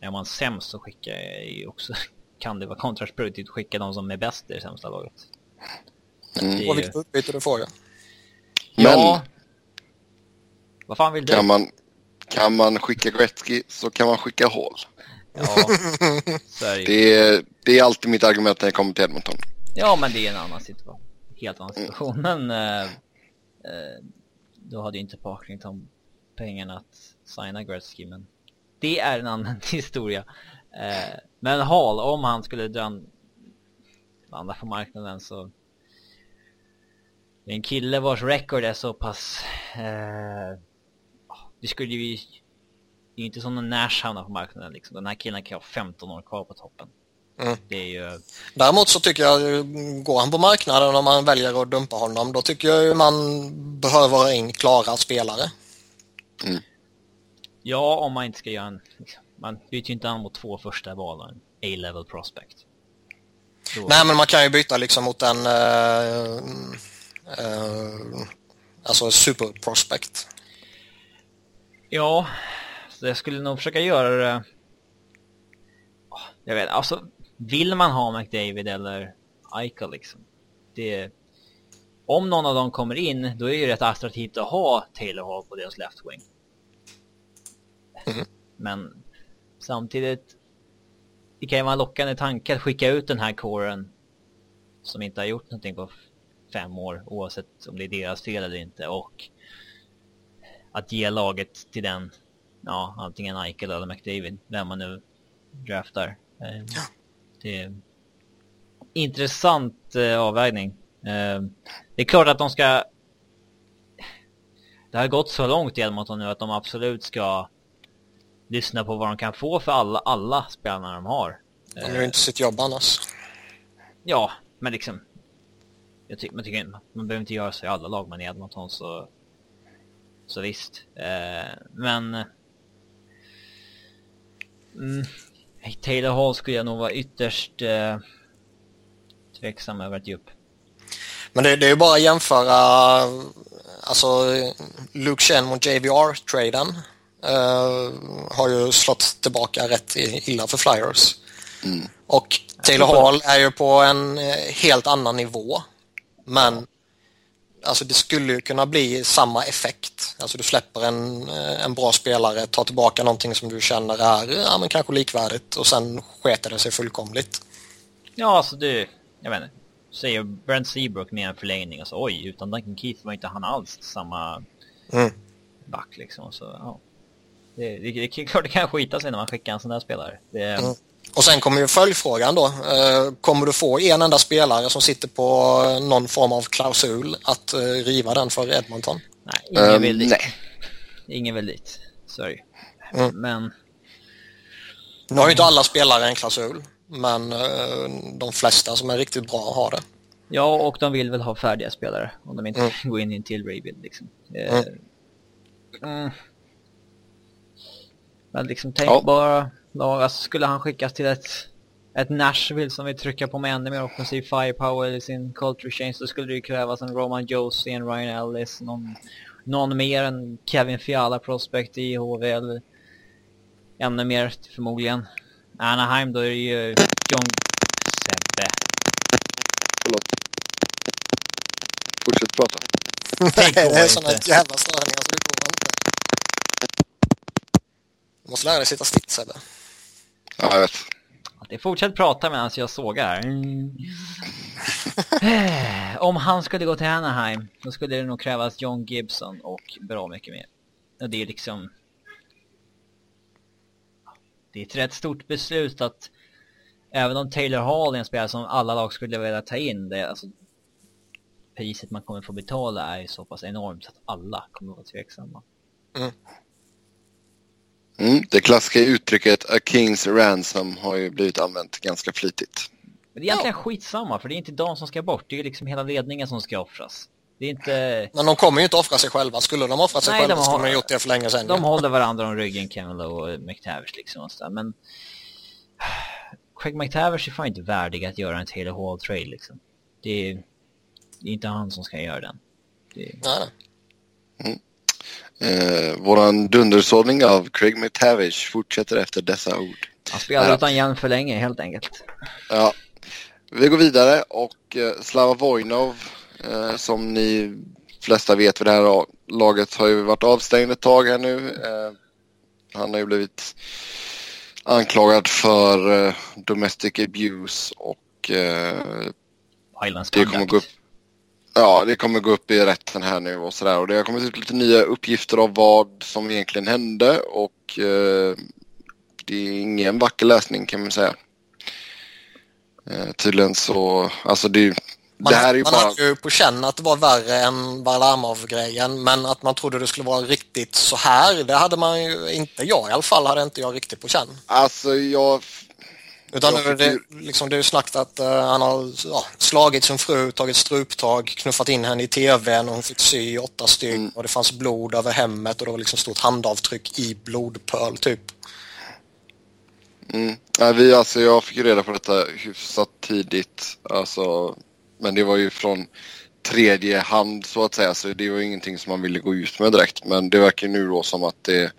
[0.00, 1.92] är man sämst så skickar jag också...
[2.38, 5.12] Kan det vara kontraproduktivt att skicka de som är bäst i det sämsta laget.
[6.40, 6.56] Mm.
[6.56, 7.66] Det är Och vilket utbyte du får ju.
[8.74, 9.22] Ja.
[10.86, 11.32] Vad fan vill du?
[11.32, 11.70] Kan man,
[12.28, 14.74] kan man skicka Gretzky så kan man skicka Hall.
[15.32, 15.44] Ja,
[16.46, 16.84] så är det ju.
[16.86, 19.34] Det är, det är alltid mitt argument när jag kommer till Edmonton.
[19.74, 21.00] Ja, men det är en annan situation.
[21.36, 21.86] Helt annan Mm.
[21.86, 22.20] situation.
[22.20, 24.04] Men eh, eh,
[24.54, 25.88] då hade ju inte Parklington
[26.36, 28.26] pengarna att signa Gretzky, men
[28.78, 30.24] det är en annan historia.
[30.80, 32.80] Eh, men Hall, om han skulle
[34.30, 35.50] andra på marknaden så
[37.44, 40.58] en kille vars record är så pass eh,
[41.60, 42.18] det skulle ju
[43.22, 44.94] det är ju inte som när Nash hamnar på marknaden liksom.
[44.94, 46.88] Den här killen kan ha 15 år kvar på toppen.
[47.40, 47.56] Mm.
[47.68, 48.20] Det är ju
[48.54, 49.40] Däremot så tycker jag,
[50.04, 53.14] går han på marknaden och man väljer att dumpa honom, då tycker jag ju man
[53.80, 55.50] behöver in klara spelare.
[57.62, 58.80] Ja, om man inte ska göra en...
[59.40, 61.40] Man byter ju inte an mot två första valen.
[61.62, 62.56] A-level prospect.
[63.76, 66.36] Då, Nej, men man kan ju byta liksom mot en eh,
[67.38, 68.26] eh,
[68.82, 70.28] alltså super prospect.
[71.94, 72.26] Ja,
[73.02, 74.44] så jag skulle nog försöka göra det...
[76.10, 79.14] Ja, Jag vet alltså, vill man ha McDavid eller
[79.56, 80.20] Eichel liksom?
[80.74, 81.10] Det...
[82.06, 85.24] Om någon av dem kommer in, då är det ju rätt attraktivt att ha Taylor
[85.24, 86.20] Hall på deras left wing.
[88.06, 88.26] Mhm.
[88.56, 89.02] Men
[89.58, 90.36] samtidigt,
[91.40, 93.92] det kan ju vara en lockande tanke att skicka ut den här kåren
[94.82, 95.90] som inte har gjort någonting på
[96.52, 99.30] fem år, oavsett om det är deras fel eller inte, och
[100.72, 102.10] att ge laget till den,
[102.62, 105.02] ja, antingen Eichel eller McDavid, vem man nu
[105.52, 106.16] draftar.
[106.40, 106.64] Eh,
[107.42, 107.74] Det är
[108.94, 110.70] intressant eh, avvägning.
[111.00, 111.40] Eh,
[111.94, 112.84] det är klart att de ska...
[114.90, 117.48] Det har gått så långt i Edmonton nu att de absolut ska
[118.48, 121.40] lyssna på vad de kan få för alla, alla spelarna de har.
[121.74, 123.00] De gör inte sitt jobb annars.
[124.04, 125.00] Ja, men liksom...
[126.06, 128.70] Jag ty man tycker man behöver inte göra så i alla lag, men i Edmonton
[128.70, 129.08] så...
[130.26, 130.84] Så visst.
[130.94, 132.24] Eh, men...
[134.74, 135.04] Mm,
[135.82, 137.96] Taylor Hall skulle jag nog vara ytterst eh,
[139.40, 140.30] tveksam över att ge upp.
[141.32, 142.52] Men det, det är ju bara att jämföra
[143.82, 144.06] alltså
[144.92, 146.66] Luke Chen mot JVR-traden.
[147.24, 147.92] Uh,
[148.30, 151.14] har ju slått tillbaka rätt i- illa för Flyers.
[152.06, 155.62] Och Taylor Hall är ju på en eh, helt annan nivå.
[156.26, 156.66] Men
[157.64, 160.16] alltså det skulle ju kunna bli samma effekt.
[160.18, 164.40] Alltså du släpper en, eh, en bra spelare, tar tillbaka någonting som du känner är
[164.42, 167.42] ja, men kanske likvärdigt och sen sketer det sig fullkomligt.
[168.14, 168.86] Ja, alltså du...
[169.20, 169.54] Jag vet inte.
[169.92, 173.44] Säger Brent Seabrook med en förlängning och så oj, utan Duncan Keith var inte han
[173.44, 174.44] alls samma
[174.92, 175.10] Mm.
[175.66, 176.32] back liksom.
[176.32, 176.80] Så, ja.
[177.56, 179.80] Det, det, det är klart det kan skita sig när man skickar en sån där
[179.80, 180.18] spelare.
[180.30, 180.74] Det, Mm.
[181.16, 182.46] Och sen kommer ju följdfrågan då.
[182.46, 187.52] Eh, Kommer du få en enda spelare som sitter på någon form av klausul att
[187.52, 189.00] eh, riva den för Edmonton?
[189.24, 190.10] Nej, ingen Ehm, vill dit.
[190.10, 190.34] nej.
[191.06, 191.78] Ingen vill dit.
[192.06, 192.38] Sorry.
[192.94, 193.20] Mm.
[193.20, 193.52] Men,
[195.10, 197.38] Nu har ju inte alla spelare en klausul, men eh,
[198.14, 199.80] de flesta som är riktigt bra har det.
[200.28, 202.72] Ja, och de vill väl ha färdiga spelare om de inte mm.
[202.84, 204.08] går in i en till rebuild liksom.
[204.34, 204.64] Eh, mm.
[205.82, 206.10] Mm.
[208.32, 209.02] Men liksom tänk ja.
[209.04, 209.50] bara,
[209.80, 211.26] alltså, skulle han skickas till ett,
[211.98, 215.94] ett Nashville som vill trycka på med ännu mer offensiv firepower i sin culture change
[215.94, 218.94] så skulle det ju krävas en Roman Josie, en Ryan Ellis, någon,
[219.44, 222.60] någon mer än Kevin Fiala prospect i HVL.
[223.78, 225.06] Ännu mer förmodligen.
[225.58, 226.74] Anaheim då är det ju
[227.10, 227.26] John
[227.86, 228.48] Sebbe.
[229.82, 230.04] Förlåt.
[232.04, 232.58] Fortsätt prata.
[233.36, 235.66] Nej, det är sådana jävla störningar så det går inte.
[238.24, 239.32] Du måste lära dig sitta still Sebbe.
[240.38, 240.72] Ja, jag vet.
[241.48, 243.26] Det fortsätt prata medan jag sågar.
[243.26, 243.76] Mm.
[246.00, 250.08] Om han skulle gå till Anaheim, då skulle det nog krävas John Gibson och bra
[250.08, 250.46] mycket mer.
[251.00, 251.70] Och det är liksom...
[254.52, 256.10] Det är ett rätt stort beslut att
[256.90, 260.08] även om Taylor Hall är en spelare som alla lag skulle vilja ta in, det,
[260.08, 260.26] alltså,
[261.56, 264.86] priset man kommer få betala är så pass enormt så att alla kommer att vara
[264.86, 265.42] tveksamma.
[265.96, 266.10] Mm.
[268.02, 272.70] Mm, det klassiska uttrycket a king's ransom har ju blivit använt ganska flitigt.
[273.12, 273.62] Men det är egentligen ja.
[273.62, 276.40] skitsamma för det är inte de som ska bort, det är liksom hela ledningen som
[276.40, 277.08] ska offras.
[277.38, 278.10] Det är inte...
[278.14, 279.40] Men de kommer ju inte offra sig själva.
[279.40, 281.46] Skulle de offra sig Nej, själva de skulle de gjort det för länge sedan.
[281.46, 281.68] De ja.
[281.68, 284.22] håller varandra om ryggen, Kevin Lowe och McTavish liksom.
[284.22, 284.74] Och så Men
[286.56, 289.60] Craig McTavish är fan inte värdig att göra en Taylor Hall-trade liksom.
[290.02, 290.34] Det är,
[291.20, 292.38] det är, inte han som ska göra den.
[292.94, 293.12] Det...
[293.24, 293.48] Nej.
[294.44, 294.58] Mm.
[295.42, 299.88] Eh, våran dundersållning av Craig McTavish fortsätter efter dessa ord.
[300.10, 302.02] Han spelar utan hjälm för länge helt enkelt.
[302.50, 302.72] Ja.
[303.50, 305.96] Vi går vidare och eh, Slava Vojnov
[306.50, 307.56] eh, som ni
[308.02, 311.50] flesta vet vid det här laget har ju varit avstängd ett tag här nu.
[311.50, 311.92] Eh,
[312.72, 313.54] han har ju blivit
[314.64, 318.82] anklagad för eh, domestic abuse och eh,
[320.12, 320.64] det kommer gå upp
[321.54, 323.78] Ja, det kommer gå upp i rätten här nu och sådär.
[323.78, 328.36] Och det har kommit ut lite nya uppgifter av vad som egentligen hände och eh,
[329.24, 331.14] det är ingen vacker läsning kan man säga.
[332.90, 334.74] Eh, tydligen så, alltså det,
[335.18, 335.84] man, det här är ju man bara...
[335.84, 339.86] hade ju på känn att det var värre än Varlamov-grejen men att man trodde det
[339.86, 343.42] skulle vara riktigt så här, det hade man ju inte jag i alla fall, hade
[343.42, 344.28] inte jag riktigt på känn.
[344.46, 345.42] Alltså jag
[346.32, 349.84] utan nu är det, liksom, det är ju snackat att uh, han har ja, slagit
[349.84, 353.94] sin fru, tagit struptag, knuffat in henne i tvn och hon fick sy åtta stygn
[353.94, 354.12] mm.
[354.14, 358.20] och det fanns blod över hemmet och det var liksom stort handavtryck i blodpöl typ.
[360.12, 360.36] Mm.
[360.58, 363.78] Ja, vi, alltså, jag fick reda på detta hyfsat tidigt.
[363.90, 364.56] Alltså,
[365.00, 365.86] men det var ju från
[366.42, 369.72] tredje hand så att säga så det var ingenting som man ville gå ut med
[369.72, 370.04] direkt.
[370.04, 371.72] Men det verkar nu då som att det,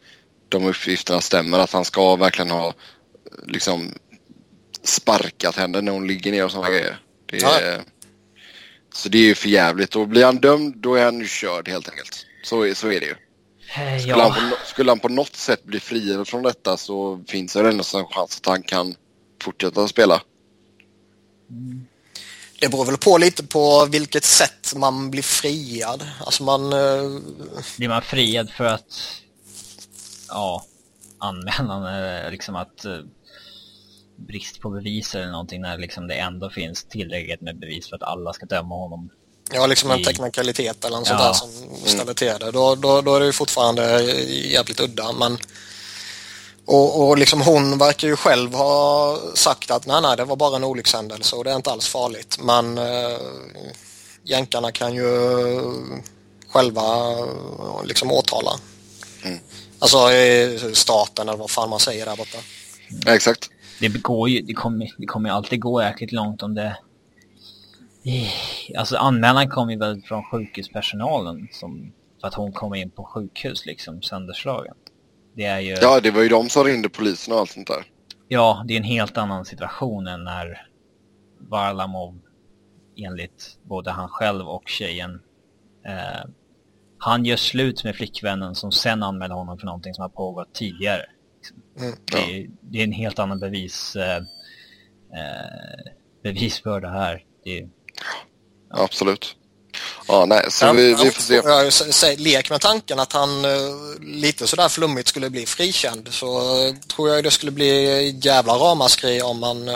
[0.50, 2.74] de uppgifterna stämmer att han ska verkligen ha
[3.48, 3.94] liksom
[4.84, 6.98] sparkat henne när hon ligger ner och sådana grejer.
[7.26, 7.82] Det är, ja.
[8.94, 9.96] Så det är ju för jävligt.
[9.96, 12.26] Och blir han dömd då är han ju körd helt enkelt.
[12.44, 13.16] Så, så är det ju.
[13.76, 14.30] Eh, skulle, ja.
[14.30, 17.84] han på, skulle han på något sätt bli friad från detta så finns det ändå
[17.94, 18.96] en chans att han kan
[19.42, 20.22] fortsätta spela.
[21.50, 21.88] Mm.
[22.60, 26.08] Det beror väl på lite på vilket sätt man blir friad.
[26.20, 26.74] Alltså man...
[26.74, 27.20] Uh...
[27.78, 29.22] Blir man friad för att...
[30.28, 30.66] Ja,
[31.18, 33.00] anmälan liksom att uh,
[34.16, 38.04] brist på bevis eller någonting när liksom det ändå finns tillräckligt med bevis för att
[38.04, 39.10] alla ska döma honom.
[39.52, 41.34] Ja, liksom en teknikalitet eller något ja.
[41.34, 42.52] sånt där som ställer till det.
[42.52, 45.12] Då, då, då är det ju fortfarande jävligt udda.
[45.12, 45.38] Men...
[46.66, 50.56] Och, och liksom hon verkar ju själv ha sagt att nej, nej, det var bara
[50.56, 52.38] en olyckshändelse och det är inte alls farligt.
[52.42, 53.18] Men äh,
[54.24, 55.08] jänkarna kan ju
[56.50, 57.16] själva
[57.84, 58.52] liksom åtala.
[59.24, 59.40] Mm.
[59.80, 59.98] Alltså
[60.74, 62.38] staten eller vad fan man säger där borta.
[63.06, 63.50] Ja, exakt
[63.90, 66.78] det går ju, det kommer, det kommer alltid gå jäkligt långt om det...
[68.78, 73.66] Alltså anmälan kom ju väl från sjukhuspersonalen som, för att hon kom in på sjukhus
[73.66, 74.76] liksom, sönderslagen.
[75.34, 75.72] Det är ju...
[75.82, 77.86] Ja, det var ju de som ringde polisen och allt sånt där.
[78.28, 80.68] Ja, det är en helt annan situation än när
[81.40, 82.20] Varlamov
[82.98, 85.22] enligt både han själv och tjejen
[85.86, 86.30] eh,
[86.98, 91.06] han gör slut med flickvännen som sen anmäler honom för någonting som har pågått tidigare.
[91.80, 92.18] Mm, ja.
[92.18, 95.92] det, är, det, är en helt annan bevis, eh, eh
[96.24, 97.24] bevisbörda här.
[97.44, 97.68] Det,
[98.70, 98.84] ja.
[98.84, 99.36] Absolut.
[100.08, 101.34] Ja, nej, så ja, vi, vi får se.
[101.34, 103.52] Jag säger, lek med tanken att han eh,
[104.02, 106.42] lite sådär flummigt skulle bli frikänd så
[106.88, 109.76] tror jag det skulle bli jävla ramaskri om man eh,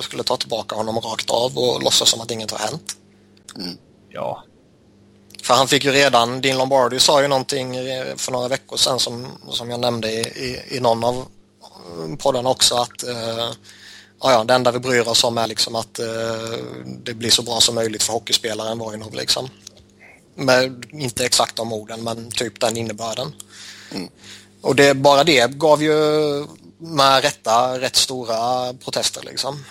[0.00, 2.96] skulle ta tillbaka honom rakt av och låtsas som att inget har hänt.
[3.56, 3.76] Mm.
[4.08, 4.44] Ja,
[5.44, 8.98] för han fick ju redan, Dean Lombardi sa ju någonting eh, för några veckor sedan
[8.98, 11.26] som, som jag nämnde i, i, i någon av
[12.18, 13.50] poddarna också att, eh,
[14.22, 16.64] ja, det enda vi bryr oss om är liksom att uh,
[17.04, 19.48] det blir så bra som möjligt för hockeyspelaren Vojnov liksom.
[20.34, 23.34] Med, inte exakt de orden, men typ den innebörden.
[23.92, 24.08] Mm.
[24.60, 25.96] Och det, bara det gav ju
[26.78, 29.64] med rätta rätt stora protester liksom.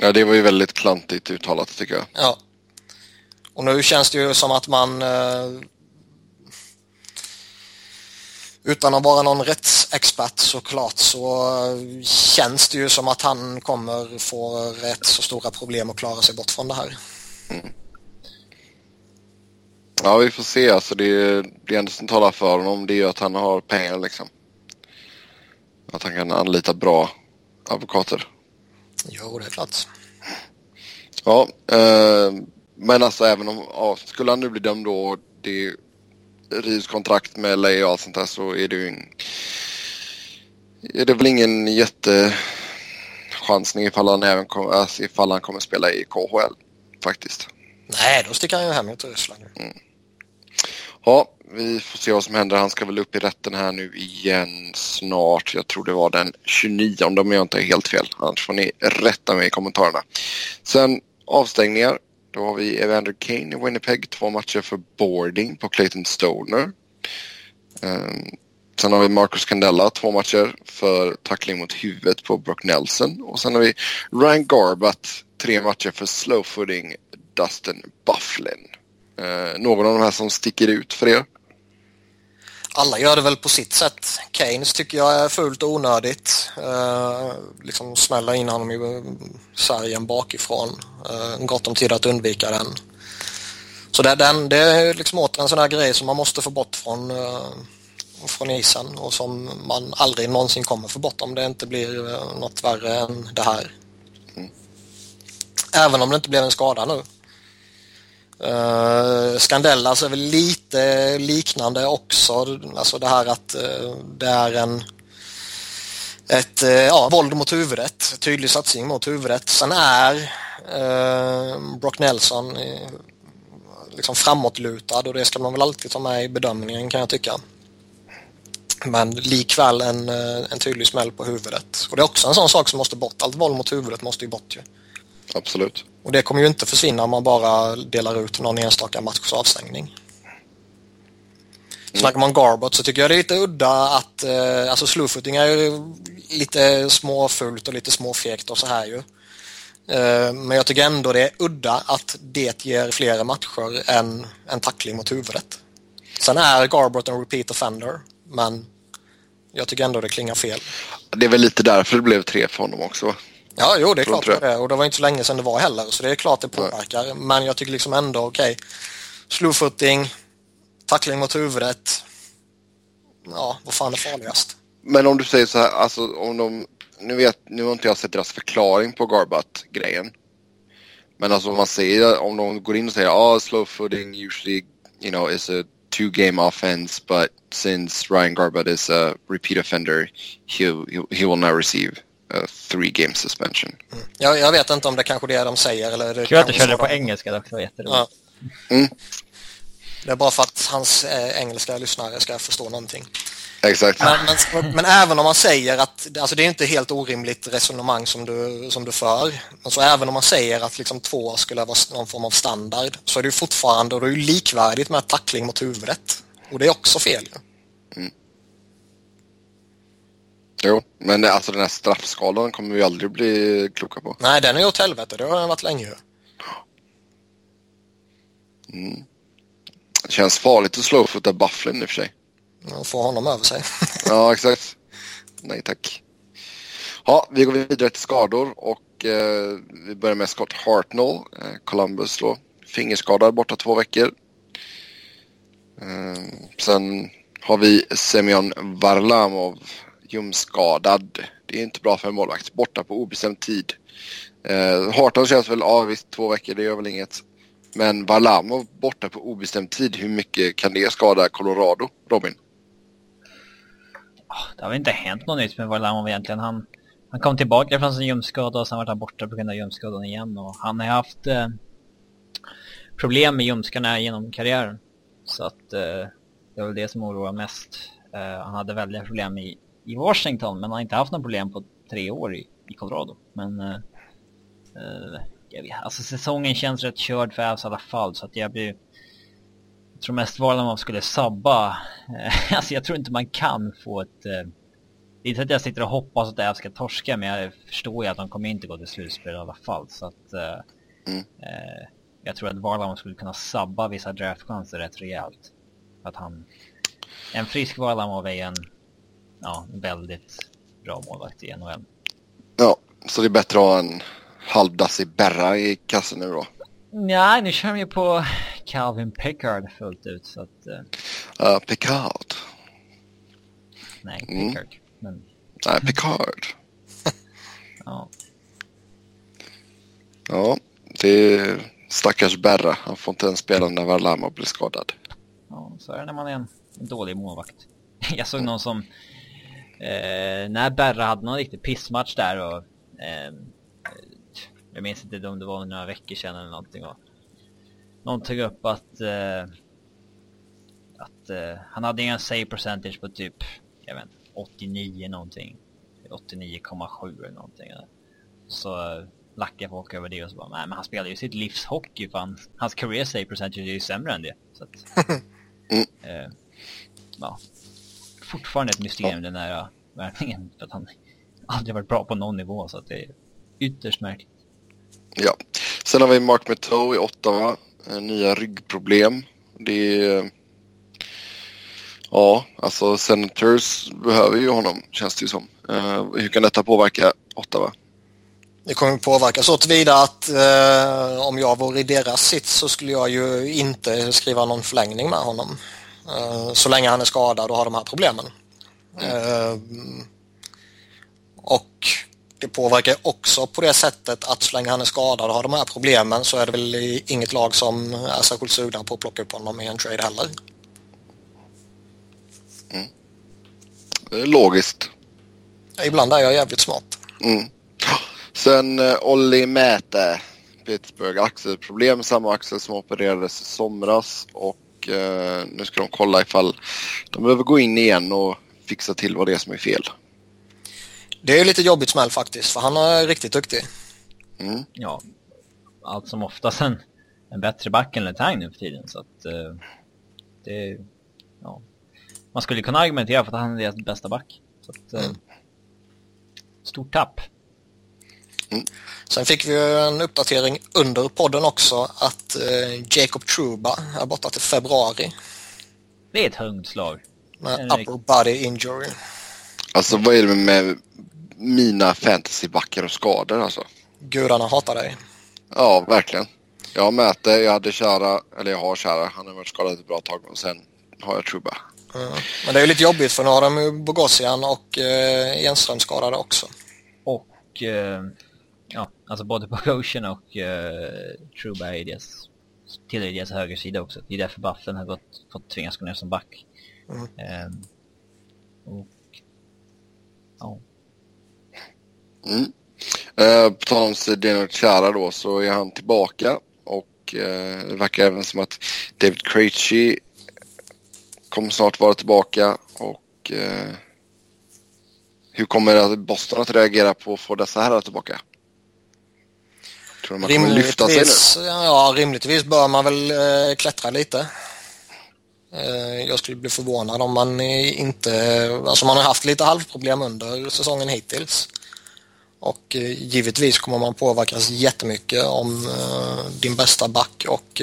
[0.00, 2.06] Ja, det var ju väldigt klantigt uttalat tycker jag.
[2.12, 2.38] Ja.
[3.56, 5.60] Och nu känns det ju som att man uh,
[8.64, 11.48] utan att vara någon rättsexpert såklart så
[12.02, 16.34] känns det ju som att han kommer få rätt så stora problem att klara sig
[16.34, 16.98] bort från det här.
[17.50, 17.66] Mm.
[20.02, 20.70] Ja, vi får se.
[20.70, 23.98] Alltså det, det enda som talar för honom det är ju att han har pengar
[23.98, 24.28] liksom.
[25.92, 27.10] Att han kan anlita bra
[27.68, 28.28] advokater.
[29.08, 29.88] Jo, det är klart.
[31.24, 32.32] Ja, eh,
[32.76, 35.74] men alltså även om, ja, skulle han nu bli dömd då, det
[36.50, 39.08] rivs kontrakt med LA och allt sånt där så är det ju en,
[40.94, 46.04] är det väl ingen jättechansning ifall han även kom, alltså ifall han kommer spela i
[46.04, 46.54] KHL
[47.04, 47.48] faktiskt.
[47.86, 49.44] Nej, då sticker han ju hem till Ryssland.
[49.56, 49.76] Mm.
[51.04, 52.56] Ja, vi får se vad som händer.
[52.56, 55.54] Han ska väl upp i rätten här nu igen snart.
[55.54, 58.08] Jag tror det var den 29 om jag inte är helt fel.
[58.18, 60.02] Annars får ni rätta mig i kommentarerna.
[60.62, 61.98] Sen avstängningar.
[62.36, 64.10] Då har vi Evander Kane i Winnipeg.
[64.10, 66.72] Två matcher för boarding på Clayton Stoner.
[67.82, 68.30] Um,
[68.80, 69.90] sen har vi Marcus Candela.
[69.90, 73.22] Två matcher för tackling mot huvudet på Brock Nelson.
[73.22, 73.74] Och sen har vi
[74.12, 75.08] Ryan Garbutt.
[75.38, 76.94] Tre matcher för slowfooting
[77.34, 78.66] Dustin Bufflin.
[79.20, 81.24] Uh, någon av de här som sticker ut för er?
[82.78, 84.06] Alla gör det väl på sitt sätt.
[84.32, 86.50] Keynes tycker jag är fullt onödigt.
[86.56, 89.02] Eh, liksom smälla in honom i
[89.54, 90.80] sargen bakifrån.
[91.10, 92.66] Eh, gott om tid att undvika den.
[93.90, 96.50] Så det, den, det är liksom åter en sån här grej som man måste få
[96.50, 97.48] bort från, eh,
[98.26, 102.38] från isen och som man aldrig någonsin kommer få bort om det inte blir eh,
[102.38, 103.72] något värre än det här.
[104.36, 104.50] Mm.
[105.72, 107.02] Även om det inte blev en skada nu.
[108.40, 112.58] Eh, uh, Scandellas är väl lite liknande också.
[112.76, 114.84] Alltså det här att uh, det är en
[116.28, 119.48] ett uh, ja, våld mot huvudet, tydlig satsning mot huvudet.
[119.48, 122.88] Sen är uh, Brock Nelson uh,
[123.96, 127.32] liksom framåtlutad och det ska man väl alltid ta med i bedömningen kan jag tycka.
[128.84, 131.86] Men likväl en, en tydlig smäll på huvudet.
[131.90, 133.22] Och det är också en sån sak som måste bort.
[133.22, 134.60] Allt våld mot huvudet måste ju bort ju.
[135.34, 135.84] Absolut.
[136.06, 139.96] Och det kommer ju inte försvinna om man bara delar ut någon enstaka matchs avstängning.
[140.24, 142.00] Mm.
[142.00, 145.46] Snackar man Garbot så tycker jag det är lite udda att, eh, alltså slowfooting är
[145.46, 145.94] ju
[146.30, 148.96] lite småfult och lite småfegt och så här ju.
[149.96, 154.60] Eh, men jag tycker ändå det är udda att det ger fler matcher än en
[154.60, 155.58] tackling mot huvudet.
[156.20, 158.66] Sen är Garbot en repeat offender, men
[159.52, 160.60] jag tycker ändå det klingar fel.
[161.10, 163.14] Det är väl lite därför det blev tre för honom också.
[163.56, 164.60] Ja, jo det är klart det är.
[164.60, 165.84] Och det var inte så länge sedan det var heller.
[165.84, 167.02] Så det är klart det påverkar.
[167.02, 167.14] Nej.
[167.14, 168.52] Men jag tycker liksom ändå, okej.
[168.52, 168.66] Okay,
[169.28, 170.14] slowfooting,
[170.86, 172.04] tackling mot huvudet.
[173.28, 174.56] Ja, vad fan är farligast?
[174.82, 176.66] Men om du säger så här, alltså om de...
[177.00, 180.10] Nu, vet, nu har inte jag sett deras förklaring på Garbutt-grejen.
[181.18, 184.64] Men alltså om man säger, om de går in och säger ah, slow footing usually,
[185.00, 190.10] you know, is a two game offense, but since Ryan Garbutt is a repeat offender,
[190.46, 190.64] he,
[191.10, 192.02] he will not receive
[192.34, 193.76] a three game suspension.
[193.92, 194.04] Mm.
[194.18, 196.14] Jag, jag, vet inte om det kanske är det de säger eller...
[196.14, 197.92] Det Kul att du körde det på engelska, det var jätteroligt.
[197.94, 198.08] Ja.
[198.68, 198.88] Mm.
[200.04, 203.04] Det är bara för att hans eh, engelska lyssnare ska förstå någonting.
[203.62, 204.00] Exakt.
[204.00, 204.18] Men,
[204.52, 208.24] men, men, även om man säger att, alltså det är inte helt orimligt resonemang som
[208.24, 209.32] du, som du för.
[209.62, 213.18] Alltså även om man säger att liksom två skulle vara någon form av standard så
[213.18, 216.22] är det fortfarande, och det är likvärdigt med tackling mot huvudet.
[216.52, 217.28] Och det är också fel.
[217.96, 218.10] Mm.
[220.66, 224.16] Jo, men alltså den här straffskalan kommer vi aldrig bli kloka på.
[224.20, 225.16] Nej, den är ju åt helvete.
[225.16, 225.88] Det har den varit länge.
[228.72, 229.04] Mm.
[230.02, 232.12] Det känns farligt att slowfoota Bufflin i och för sig.
[232.70, 233.62] Ja, få honom över sig.
[234.06, 234.76] ja, exakt.
[235.42, 236.02] Nej tack.
[237.04, 242.18] Ja, vi går vidare till skador och eh, vi börjar med Scott Hartnell, eh, Columbus
[242.18, 242.36] då.
[242.66, 244.12] Fingerskadad borta två veckor.
[245.80, 246.22] Eh,
[246.58, 247.10] sen
[247.40, 249.58] har vi Semyon Varlamov,
[250.12, 251.18] ljumskadad.
[251.46, 252.54] Det är inte bra för en målvakt.
[252.54, 253.72] Borta på obestämd tid.
[254.48, 257.20] Eh, Harton känns väl, ja visst, två veckor, det gör väl inget.
[257.74, 262.34] Men Valamov borta på obestämd tid, hur mycket kan det skada Colorado, Robin?
[264.26, 266.38] Ah, det har väl inte hänt något nytt med Valamov egentligen.
[266.38, 266.66] Han,
[267.10, 270.04] han kom tillbaka från sin ljumskada och sen var han borta på grund av ljumskadan
[270.04, 270.38] igen.
[270.38, 271.48] Och han har haft eh,
[273.00, 274.78] problem med ljumskarna genom karriären.
[275.24, 276.08] Så att eh,
[276.54, 277.90] det är väl det som oroar mest.
[278.14, 281.52] Eh, han hade väldiga problem i, i Washington men han har inte haft några problem
[281.52, 283.16] på tre år i, i Colorado.
[283.32, 283.76] Men uh,
[284.76, 288.36] uh, jag vet, alltså säsongen känns rätt körd för Avs i alla fall så att
[288.36, 288.76] jag blir
[289.92, 291.76] jag tror mest var man skulle sabba.
[292.50, 294.22] alltså jag tror inte man kan få ett...
[294.22, 298.04] Det är inte att jag sitter och hoppas att Avs ska torska men jag förstår
[298.04, 300.32] ju att de kommer inte gå till slutspel i alla fall så att...
[301.06, 301.18] Mm.
[301.18, 301.88] Eh,
[302.22, 305.52] jag tror att Varlam skulle kunna sabba vissa draftchanser rätt rejält.
[306.02, 306.44] Att han...
[307.34, 308.54] En frisk Varlamov är en
[309.46, 310.38] ja, väldigt
[310.84, 311.84] bra målvakt i NHL.
[312.56, 312.76] Ja,
[313.06, 314.02] så det är bättre att ha en
[314.38, 316.46] halvdassig Berra i kassen nu då?
[316.90, 318.24] Nej, nu kör vi på
[318.64, 320.66] Calvin Pickard fullt ut så att...
[320.66, 322.34] Uh, uh Pickard.
[324.02, 324.48] Nej, mm.
[324.48, 324.66] Pickard.
[324.66, 324.80] Mm.
[324.98, 325.22] Men...
[325.66, 326.46] Nej, Pickard.
[327.84, 328.08] ja.
[330.28, 330.56] Ja,
[331.00, 332.76] det är stackars Berra.
[332.80, 334.92] Han får inte ens spela när Varlamov blir skadad.
[335.48, 337.66] Ja, så är det när man är en dålig målvakt.
[338.16, 338.82] Jag såg någon som...
[339.78, 342.64] Eh, när Berra hade någon riktig pissmatch där och...
[343.02, 343.34] Eh,
[344.72, 346.84] jag minns inte om det var några veckor sedan eller någonting.
[346.84, 346.96] Och
[348.02, 349.00] någon tog upp att...
[349.00, 349.42] Eh,
[350.98, 353.34] att eh, han hade en save percentage på typ...
[353.80, 355.56] Jag vet 89 någonting.
[356.10, 357.72] 89,7 eller någonting.
[358.48, 359.02] Så
[359.36, 362.08] lacka folk över det och så bara, nej men han spelar ju sitt livs hockey
[362.08, 364.34] för han, hans career save percentage är ju sämre än det.
[364.52, 364.70] Så att,
[365.70, 365.84] mm.
[366.02, 366.32] eh,
[367.18, 367.38] ja.
[368.26, 369.30] Fortfarande ett mysterium ja.
[369.30, 370.86] den där värvningen för att han
[371.46, 373.10] aldrig varit bra på någon nivå så att det är
[373.60, 374.28] ytterst märkligt.
[375.14, 375.36] Ja,
[375.84, 377.56] sen har vi Mark Meteau i Ottawa,
[378.00, 379.22] nya ryggproblem.
[379.58, 380.30] Det är
[382.10, 385.48] Ja, alltså Senators behöver ju honom känns det ju som.
[385.70, 387.72] Uh, hur kan detta påverka Ottawa?
[388.64, 392.92] Det kommer påverka så tillvida att eh, om jag vore i deras sits så skulle
[392.92, 395.56] jag ju inte skriva någon förlängning med honom.
[396.08, 398.26] Eh, så länge han är skadad och har de här problemen.
[399.00, 399.58] Eh,
[401.36, 401.88] och
[402.38, 405.52] det påverkar också på det sättet att så länge han är skadad och har de
[405.52, 409.22] här problemen så är det väl inget lag som är särskilt sugna på att plocka
[409.22, 410.28] upp honom i en trade heller.
[412.70, 412.86] Mm.
[414.10, 414.90] Logiskt.
[415.84, 416.98] Ibland är jag jävligt smart.
[417.20, 417.44] Mm.
[418.32, 420.20] Sen uh, Olli Mäte,
[420.66, 422.02] Pittsburgh, axelproblem.
[422.02, 424.26] Samma axel som opererades i somras.
[424.32, 424.56] Och
[424.88, 426.56] uh, nu ska de kolla ifall
[427.10, 429.82] de behöver gå in igen och fixa till vad det är som är fel.
[431.22, 433.60] Det är lite jobbigt smäll faktiskt, för han är riktigt duktig.
[434.38, 434.64] Mm.
[434.72, 435.00] Ja,
[435.84, 436.82] allt som oftast en,
[437.30, 438.88] en bättre back än Letang nu för tiden.
[438.88, 439.60] Så att uh,
[440.44, 440.78] det,
[441.42, 441.60] ja.
[442.32, 444.40] Man skulle kunna argumentera för att han är deras bästa back.
[444.60, 445.16] Så att, mm.
[446.62, 447.20] Stort tapp.
[448.50, 448.64] Mm.
[449.08, 449.54] Sen fick vi
[449.88, 455.12] en uppdatering under podden också att eh, Jacob Truba är borta till februari.
[456.12, 457.00] Det är ett hundslag.
[457.38, 458.88] Med upper body injury.
[459.74, 460.78] Alltså vad är det med
[461.36, 463.64] mina fantasybackar och skador alltså?
[464.00, 464.96] Gudarna hatar dig.
[465.54, 466.26] Ja, verkligen.
[466.74, 470.00] Jag Mäte, jag hade Kära, eller jag har Kära, han har varit skadad ett bra
[470.00, 470.56] tag och sen
[471.00, 471.56] har jag Truba.
[471.94, 472.12] Mm.
[472.44, 475.80] Men det är ju lite jobbigt för nu har de ju Bogosian och eh, Enström
[475.80, 476.46] skadade också.
[477.04, 478.02] Och eh,
[478.68, 482.28] ja, alltså både Bogosian och uh, Truba är deras,
[482.88, 484.00] tillhör deras högersida också.
[484.08, 486.46] Det är därför Buffen har gått, fått tvingas gå ner som back.
[486.88, 487.46] Mm.
[487.46, 487.64] Um,
[488.64, 488.86] och,
[490.38, 490.58] ja.
[492.26, 492.52] Mm.
[493.20, 498.06] Uh, på tal om Zdeno Chara då så är han tillbaka och uh, det verkar
[498.06, 498.58] även som att
[498.98, 499.98] David Krejci
[501.28, 503.74] kommer snart vara tillbaka och uh,
[505.32, 508.20] hur kommer Boston att reagera på att få dessa herrar tillbaka?
[510.06, 511.04] Tror man kommer lyfta sig
[511.36, 511.46] nu?
[511.46, 514.26] Ja, rimligtvis bör man väl äh, klättra lite.
[515.52, 518.60] Äh, jag skulle bli förvånad om man inte...
[518.66, 521.48] Alltså man har haft lite halvproblem under säsongen hittills.
[522.40, 525.68] Och äh, givetvis kommer man påverkas jättemycket om
[526.40, 527.62] din bästa back och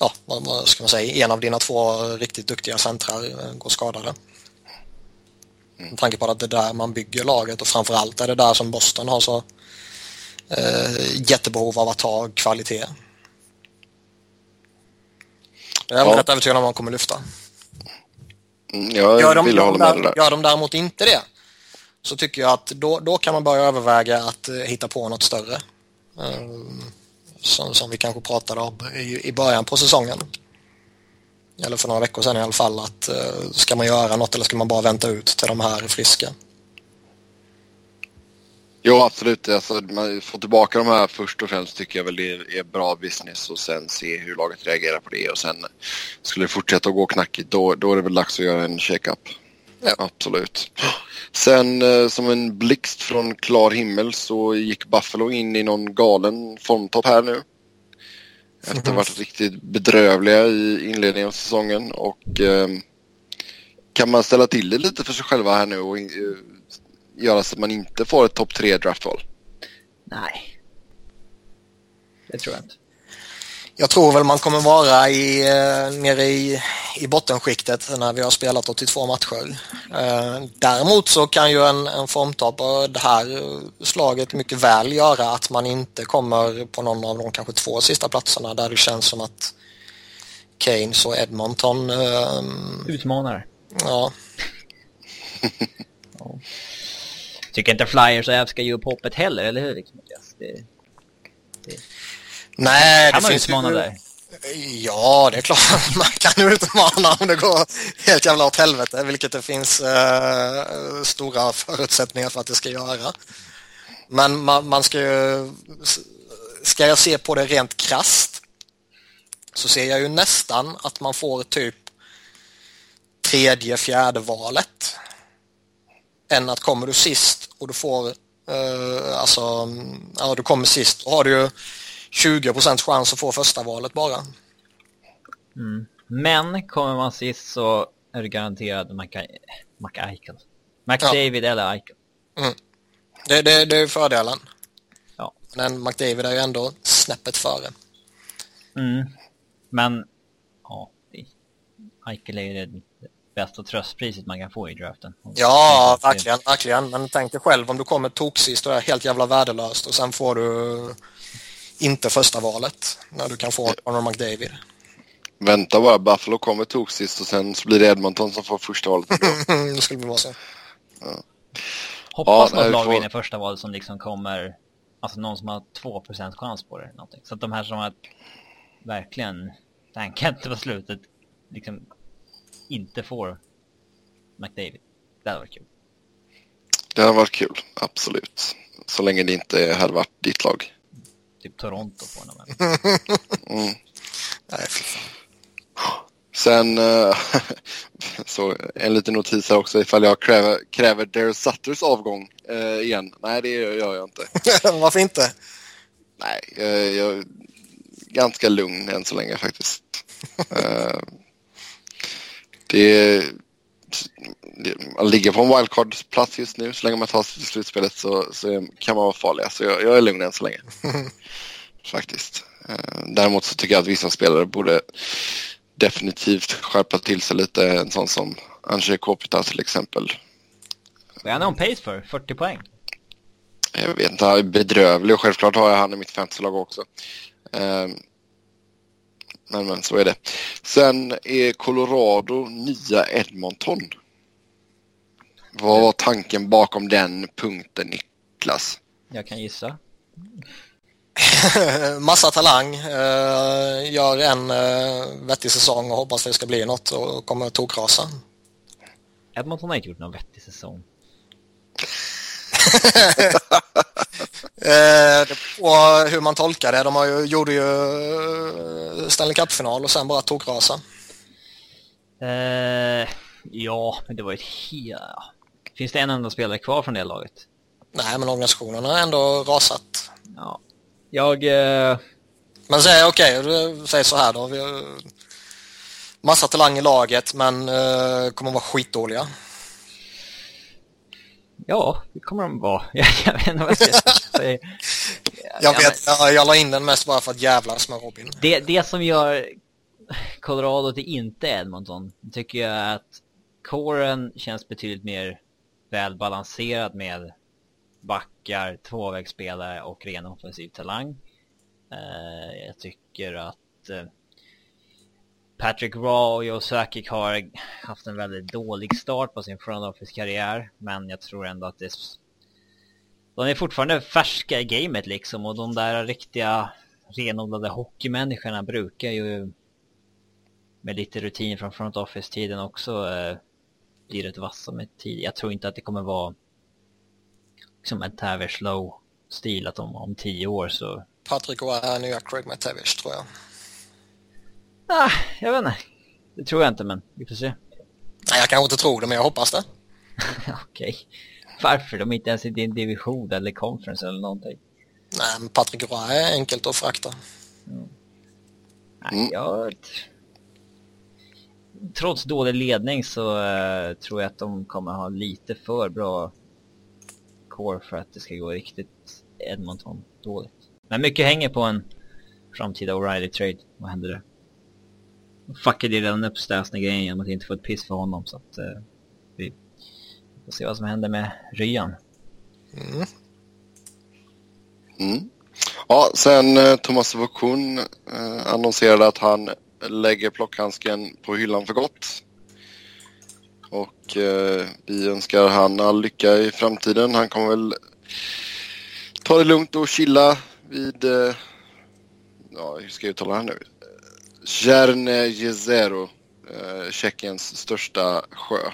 [0.00, 4.14] ja, vad ska man säga, en av dina två riktigt duktiga centrar går skadade.
[5.80, 8.54] Med tanke på att det är där man bygger laget och framförallt är det där
[8.54, 9.42] som Boston har så
[10.48, 12.84] eh, jättebehov av att ha kvalitet.
[15.86, 16.18] Jag är ja.
[16.18, 17.22] rätt övertygad om att man kommer lyfta.
[18.72, 20.22] Mm, jag gör de, vill hålla med dig där.
[20.22, 21.20] Gör de däremot inte det
[22.02, 25.22] så tycker jag att då, då kan man börja överväga att uh, hitta på något
[25.22, 25.58] större.
[26.18, 26.60] Uh,
[27.40, 30.18] som, som vi kanske pratade om i, i början på säsongen
[31.66, 34.44] eller för några veckor sedan i alla fall, att uh, ska man göra något eller
[34.44, 36.28] ska man bara vänta ut till de här är friska?
[38.82, 39.48] Jo, absolut.
[39.48, 42.96] Alltså, man får tillbaka de här först och främst tycker jag väl det är bra
[42.96, 45.56] business och sen se hur laget reagerar på det och sen
[46.22, 48.78] skulle det fortsätta att gå knackigt då, då är det väl dags att göra en
[48.78, 49.28] check-up.
[49.80, 49.94] Ja.
[49.98, 50.72] Absolut.
[51.32, 56.58] Sen eh, som en blixt från klar himmel så gick Buffalo in i någon galen
[56.60, 57.42] formtopp här nu.
[58.62, 62.68] Efter att ha varit riktigt bedrövliga i inledningen av säsongen och eh,
[63.92, 66.04] kan man ställa till det lite för sig själva här nu och eh,
[67.16, 69.22] göra så att man inte får ett topp tre draftval?
[70.04, 70.60] Nej.
[72.28, 72.74] Det tror jag inte.
[73.80, 76.62] Jag tror väl man kommer vara i, eh, nere i,
[76.96, 79.58] i bottenskiktet när vi har spelat 82 matcher.
[79.94, 83.42] Eh, däremot så kan ju en, en formtopp av det här
[83.84, 88.08] slaget mycket väl göra att man inte kommer på någon av de kanske två sista
[88.08, 89.54] platserna där det känns som att
[90.58, 91.90] Keynes och Edmonton...
[91.90, 92.42] Eh,
[92.86, 93.44] Utmanare.
[93.84, 94.12] ja,
[97.52, 99.74] Tycker inte Flyers och Avs ska ge upp hoppet heller, eller hur?
[99.74, 100.00] Liksom,
[100.38, 100.64] det,
[102.60, 103.74] nej, kan det man finns utmana ju...
[103.74, 103.98] där.
[104.68, 105.58] Ja, det är klart
[105.96, 107.66] man kan utmana om det går
[108.06, 113.12] helt jävla åt helvete, vilket det finns eh, stora förutsättningar för att det ska göra.
[114.08, 115.52] Men man, man ska ju,
[116.62, 118.42] ska jag se på det rent krast
[119.54, 121.74] så ser jag ju nästan att man får typ
[123.22, 124.96] tredje, fjärde valet
[126.30, 128.08] än att kommer du sist och du får
[128.48, 129.68] eh, alltså,
[130.18, 131.50] ja du kommer sist och har du ju
[132.10, 134.16] 20% chans att få första valet bara.
[135.56, 135.86] Mm.
[136.06, 138.88] Men kommer man sist så är det garanterat
[139.78, 140.36] McEichel.
[140.84, 141.96] McDavid eller Eichel.
[142.38, 142.52] Mm.
[143.28, 144.38] Det, det, det är fördelen.
[145.16, 145.32] Ja.
[145.56, 147.66] Men McDavid är ju ändå snäppet före.
[148.76, 149.06] Mm.
[149.70, 150.04] Men,
[150.64, 150.90] ja.
[152.06, 152.80] Eichel är ju det
[153.34, 155.14] bästa tröstpriset man kan få i draften.
[155.34, 156.90] Ja, verkligen, verkligen.
[156.90, 160.12] Men tänk dig själv om du kommer toksist och är helt jävla värdelöst och sen
[160.12, 160.94] får du
[161.80, 164.50] inte första valet när du kan få Conor McDavid.
[165.38, 168.90] Vänta bara, Buffalo kommer tog sist och sen så blir det Edmonton som får första
[168.90, 169.08] valet.
[169.74, 170.34] det skulle bli så.
[172.12, 174.56] Hoppas Ja, något lag får- vinner första valet som liksom kommer,
[175.00, 176.84] alltså någon som har 2% chans på det.
[176.84, 177.20] eller Någonting.
[177.24, 177.92] Så att de här som har
[178.84, 179.50] verkligen
[179.94, 181.00] tankat på slutet
[181.50, 181.86] liksom
[182.68, 183.40] inte får
[184.38, 184.80] McDavid.
[185.24, 185.64] Det hade varit kul.
[186.94, 188.56] Det har varit kul, absolut.
[188.86, 190.72] Så länge det inte hade varit ditt lag.
[191.42, 192.54] Typ Toronto får de.
[193.54, 193.74] Mm.
[194.46, 195.20] Nej, fy fan.
[196.34, 197.16] Sen, eh,
[198.26, 203.12] så en liten notis här också ifall jag kräver, kräver Daryl Sutters avgång eh, igen.
[203.22, 204.26] Nej, det gör jag inte.
[204.72, 205.32] Varför inte?
[206.20, 207.24] Nej, eh, jag är
[208.06, 209.82] ganska lugn än så länge faktiskt.
[212.66, 213.24] Det,
[215.02, 218.66] ligga på en wildcard-plats just nu, så länge man tar sig till slutspelet så, så
[218.78, 219.52] kan man vara farlig.
[219.52, 220.58] Så jag, jag är lugn än så länge.
[221.84, 222.44] faktiskt.
[222.68, 224.80] Eh, Däremot så tycker jag att vissa spelare borde
[225.74, 227.68] definitivt skärpa till sig lite.
[227.68, 230.12] En sån som Andrzej Kopita till exempel.
[231.24, 232.00] Vad är han on pace för?
[232.00, 232.58] 40 poäng?
[233.72, 236.84] Jag vet inte, han är bedrövlig och självklart har jag han i mitt fantasylag också.
[239.50, 240.14] Men, men så är det.
[240.62, 243.78] Sen är Colorado nya Edmonton.
[245.52, 248.80] Vad var tanken bakom den punkten Niklas?
[249.12, 249.78] Jag kan gissa.
[252.00, 257.26] Massa talang, eh, gör en eh, vettig säsong och hoppas det ska bli något och
[257.26, 258.02] kommer tokrasa.
[259.36, 260.82] Edmonton har inte gjort någon vettig säsong.
[264.62, 265.26] Eh,
[265.60, 265.74] på
[266.10, 266.82] hur man tolkar det.
[266.82, 267.62] De har ju, gjorde ju
[269.02, 270.80] eh, Stanley Cup-final och sen bara tokrasa.
[272.22, 273.08] Eh,
[273.50, 275.00] ja, men det var ett helt...
[275.76, 277.32] Finns det en enda spelare kvar från det laget?
[277.94, 280.10] Nej, men organisationen har ändå rasat.
[280.36, 280.60] Ja.
[281.10, 281.44] Jag...
[281.44, 281.98] Eh,
[282.68, 284.46] Men säg okej, okay, säg så här då.
[284.46, 284.84] Vi har
[286.22, 289.28] massa talang i laget men eh, kommer vara skitdåliga.
[291.66, 292.82] Ja, det kommer de vara.
[292.92, 294.58] jag, jag vet inte vad jag ska säga.
[295.60, 298.30] Jag Ja, vet, jag, jag la in den mest bara för att jävlas med Robin.
[298.42, 299.48] Det, det som gör
[300.40, 303.22] Colorado till inte Edmonton tycker jag är att
[303.68, 305.40] kåren känns betydligt mer
[305.90, 307.32] välbalanserad med
[308.00, 311.16] backar, tvåvägsspelare och ren offensiv talang.
[311.92, 314.04] Eh, jag tycker att eh,
[315.60, 317.50] Patrick Raw och Joe Sakic har
[317.82, 321.84] haft en väldigt dålig start på sin front office-karriär, men jag tror ändå att det
[321.84, 321.92] är
[323.34, 326.72] de är fortfarande färska i gamet liksom och de där riktiga
[327.08, 329.52] renodlade hockeymänniskorna brukar ju
[330.80, 333.36] med lite rutin från front office-tiden också eh,
[334.08, 335.20] bli rätt vassa med tid.
[335.20, 336.34] Jag tror inte att det kommer vara
[337.78, 338.94] liksom en Tavish low
[339.28, 341.04] stil att om, om tio år så...
[341.28, 343.24] Patrik Roy är nya Craig Matavish tror jag.
[344.92, 345.10] Ah,
[345.40, 345.76] jag vet inte.
[346.34, 347.46] Det tror jag inte men vi får se.
[348.30, 349.62] Nej, jag kanske inte tror det, men jag hoppas det.
[350.70, 350.96] Okej.
[351.62, 351.98] Varför?
[351.98, 354.58] De är inte ens i din division eller conference eller någonting.
[355.18, 357.10] Nej, men Patrick Roy är enkelt att frakta.
[357.64, 357.84] Nej,
[359.12, 359.28] Mm.
[359.32, 359.74] jag...
[361.94, 366.32] Trots dålig ledning så eh, tror jag att de kommer ha lite för bra
[367.48, 370.52] core för att det ska gå riktigt Edmonton dåligt.
[370.88, 371.84] Men mycket hänger på en
[372.56, 373.58] framtida O'Reilly-trade.
[373.76, 374.22] Vad händer där?
[375.64, 378.58] Fuckade ju redan upp Stasny-grejen genom att inte få ett piss för honom så att
[378.58, 378.82] eh,
[379.36, 379.52] vi
[380.44, 381.94] får se vad som händer med Ryan.
[382.72, 383.06] Mm.
[384.98, 385.30] Mm.
[385.88, 389.50] Ja, sen eh, Thomas Vokun eh, annonserade att han
[389.88, 392.22] lägger plockhandsken på hyllan för gott.
[393.70, 397.14] Och eh, vi önskar han all lycka i framtiden.
[397.14, 397.74] Han kommer väl
[399.24, 400.38] ta det lugnt och chilla
[400.68, 401.34] vid, eh,
[402.50, 403.58] ja hur ska jag uttala det här nu?
[404.44, 406.08] Cerne Jezero,
[406.50, 408.70] eh, Tjeckiens största sjö.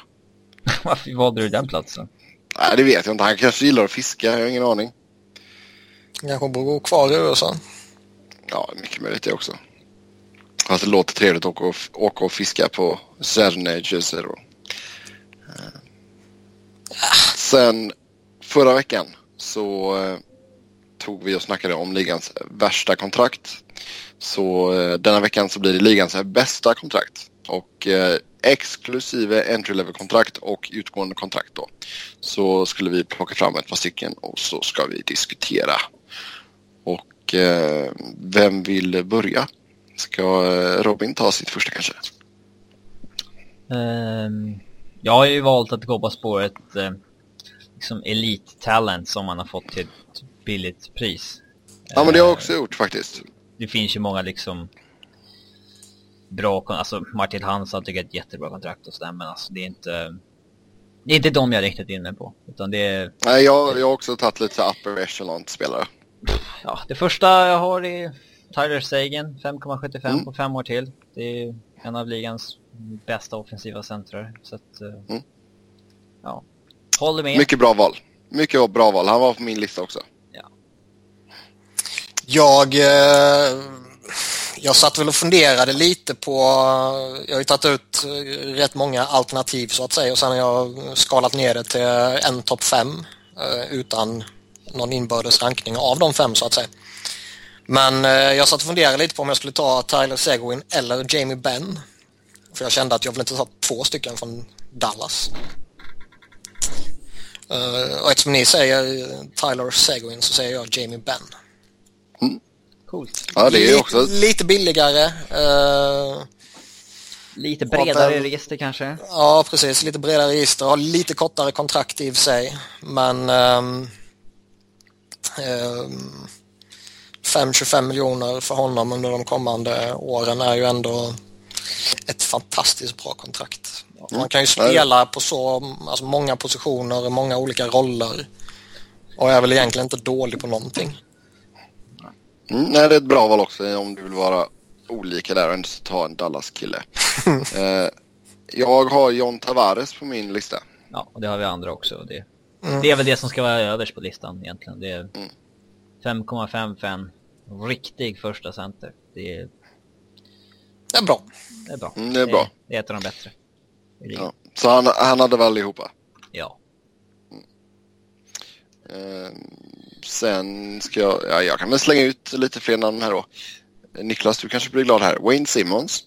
[0.82, 2.08] Varför valde du den platsen?
[2.58, 3.24] Nej, det vet jag inte.
[3.24, 4.92] Han kanske gillar att fiska, jag har ingen aning.
[6.20, 7.54] Kanske bor kvar i USA.
[8.50, 9.58] Ja, mycket möjligt det också.
[10.68, 14.38] Att det låter trevligt att åka och, åka och fiska på Cerne Jezero.
[15.48, 15.80] Eh,
[17.36, 17.92] Sen
[18.42, 19.06] förra veckan
[19.36, 20.18] så eh,
[20.98, 23.64] tog vi och snackade om ligans värsta kontrakt.
[24.18, 27.30] Så eh, denna veckan så blir det ligans bästa kontrakt.
[27.48, 31.68] Och eh, exklusive entry level kontrakt och utgående kontrakt då.
[32.20, 35.74] Så skulle vi plocka fram ett par stycken och så ska vi diskutera.
[36.84, 39.48] Och eh, vem vill börja?
[39.96, 41.92] Ska eh, Robin ta sitt första kanske?
[43.70, 44.60] Ehm,
[45.00, 46.90] jag har ju valt att gå på spåret eh,
[47.74, 51.42] liksom elite talent som man har fått till ett billigt pris.
[51.88, 53.22] Ja men det har jag Eh, också gjort faktiskt.
[53.58, 54.68] Det finns ju många liksom
[56.28, 59.60] bra, alltså Martin Hansson tycker jag är ett jättebra kontrakt och sådär men alltså det
[59.60, 60.16] är inte
[61.04, 62.34] det är inte de jag riktat in mig på.
[62.48, 65.84] Utan det är, Nej, jag, jag har också tagit lite upper echelon spelare.
[66.64, 68.12] ja, det första jag har är
[68.54, 70.24] Tyler Sagan, 5,75 Mm.
[70.24, 70.92] på fem år till.
[71.14, 72.58] Det är en av ligans
[73.06, 74.32] bästa offensiva centrar.
[74.42, 75.22] Så att, eh, Mm.
[76.22, 76.42] ja.
[77.00, 77.38] Håller med.
[77.38, 77.92] Mycket bra val.
[78.28, 79.06] Mycket bra val.
[79.08, 80.00] Han var på min lista också.
[82.28, 83.58] Jag, eh,
[84.56, 86.32] jag satt väl och funderade lite på,
[87.26, 88.08] jag har ju tagit ut eh,
[88.46, 92.42] rätt många alternativ så att säga och sen har jag skalat ner det till en
[92.42, 93.06] topp fem
[93.40, 94.24] eh, utan
[94.74, 96.66] någon inbördes rankning av de fem så att säga.
[97.66, 98.04] Men
[98.36, 101.80] jag satt och funderade lite på om jag skulle ta Tyler Seguin eller Jamie Benn.
[102.54, 105.30] För jag kände att jag vill inte ta två stycken från Dallas.
[108.02, 108.82] Och eftersom ni säger
[109.34, 111.22] Tyler Seguin så säger jag Jamie Benn.
[112.96, 113.30] Coolt.
[113.34, 114.06] Ja, det är Lite- också...
[114.08, 115.02] Lite billigare.
[115.30, 116.22] eh,
[117.34, 118.96] Lite bredare väl- register kanske.
[119.08, 119.82] ja, precis.
[119.82, 120.66] Lite bredare register.
[120.66, 122.58] Har lite kortare kontrakt i och för sig.
[122.80, 123.88] Men um,
[127.24, 131.14] 5-25 miljoner för honom under de kommande åren är ju ändå
[132.06, 133.84] ett fantastiskt bra kontrakt.
[134.12, 138.28] Man kan ju spela på så alltså många positioner, många olika roller.
[139.18, 141.00] Och är väl egentligen inte dålig på någonting.
[142.50, 144.46] Mm, nej, det är ett bra val också om du vill vara
[144.88, 146.82] olika där och inte ta en Dallas-kille.
[147.56, 147.88] eh,
[148.52, 150.56] jag har John Tavares på min lista.
[150.88, 151.94] Ja, och det har vi andra också.
[151.96, 152.24] och Det,
[152.64, 152.82] Mm.
[152.82, 154.80] det är väl det som ska vara överst på listan egentligen.
[154.80, 155.28] Det är Mm.
[156.04, 157.10] 5,5 för en
[157.68, 158.92] riktig första center.
[159.14, 159.48] Det är,
[160.92, 161.22] Det är bra.
[161.66, 161.92] det är bra.
[161.96, 162.48] Mm, det är bra.
[162.68, 163.30] Det är ett av de bättre.
[163.98, 164.32] Ja.
[164.54, 165.90] Så han, han hade väl allihopa.
[166.32, 166.58] Ja.
[168.88, 169.30] Eh,
[170.06, 173.26] sen ska jag, ja, jag kan väl slänga ut lite fler namn här då.
[174.02, 175.16] Niklas, du kanske blir glad här.
[175.20, 176.04] Wayne Simmons.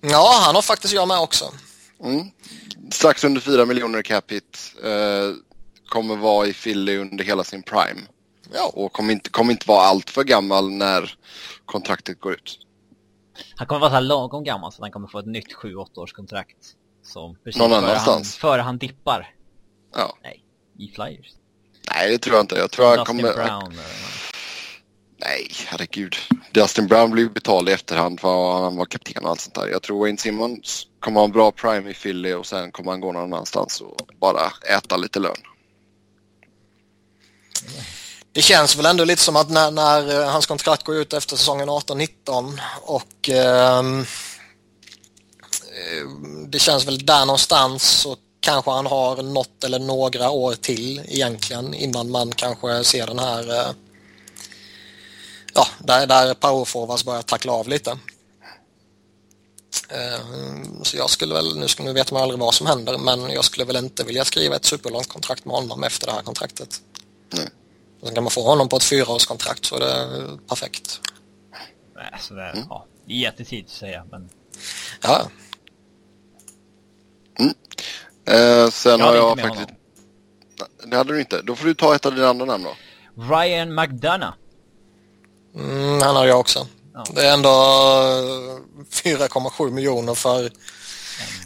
[0.00, 1.44] Ja, han har faktiskt jag med också.
[2.04, 2.26] Mm.
[2.92, 4.74] Strax under 4 miljoner cap hit.
[4.84, 5.32] Eh,
[5.88, 8.00] kommer vara i Philly under hela sin prime.
[8.54, 11.14] Ja, Och kommer inte, kommer inte vara allt för gammal när
[11.64, 12.58] kontraktet går ut.
[13.56, 15.98] Han kommer vara så här lagom gammal så att han kommer få ett nytt 7-8
[15.98, 16.56] års kontrakt.
[17.02, 18.36] Som precis Någon före han, annanstans.
[18.36, 19.34] före han dippar.
[19.94, 20.16] Ja.
[20.22, 20.44] Nej,
[20.78, 21.26] i Flyers.
[21.96, 22.54] Nej, det tror jag inte.
[22.54, 23.34] Jag tror han Dustin kommer...
[23.34, 23.78] Brown.
[25.16, 26.16] Nej, herregud.
[26.50, 29.66] Dustin Brown blev betald i efterhand för att han var kapten och allt sånt där.
[29.66, 33.00] Jag tror Wayne Simmons kommer ha en bra prime i Philly och sen kommer han
[33.00, 35.36] gå någon annanstans och bara äta lite lön.
[38.32, 41.36] det känns väl ändå lite som att när, när eh, hans kontrakt går ut efter
[41.36, 44.06] säsongen 18-19 och ehm, eh,
[46.48, 48.16] det känns väl där någonstans så
[48.46, 53.50] kanske han har något eller några år till egentligen innan man kanske ser den här
[53.50, 53.74] eh,
[55.54, 57.90] ja, där, där powerforwards börjar tackla av lite.
[59.88, 60.20] Eh,
[60.82, 63.64] så jag skulle väl, nu, nu vet man aldrig vad som händer, men jag skulle
[63.64, 66.80] väl inte vilja skriva ett superlångt kontrakt med honom efter det här kontraktet.
[67.32, 67.48] Nej.
[68.02, 71.00] Sen kan man få honom på ett fyraårskontrakt så är det perfekt.
[71.94, 72.66] Nej, sådär, mm.
[72.68, 72.86] ja.
[73.06, 74.28] Jättetidigt att säga, men...
[75.00, 75.30] Ja.
[78.26, 79.68] Eh, sen jag har jag faktiskt...
[79.68, 80.90] Honom.
[80.90, 81.42] Det hade du inte.
[81.42, 82.76] Då får du ta ett av dina andra namn då.
[83.34, 84.34] Ryan McDonough.
[85.54, 86.66] Mm, han har jag också.
[86.94, 87.04] Ja.
[87.14, 87.48] Det är ändå
[88.90, 90.50] 4,7 miljoner för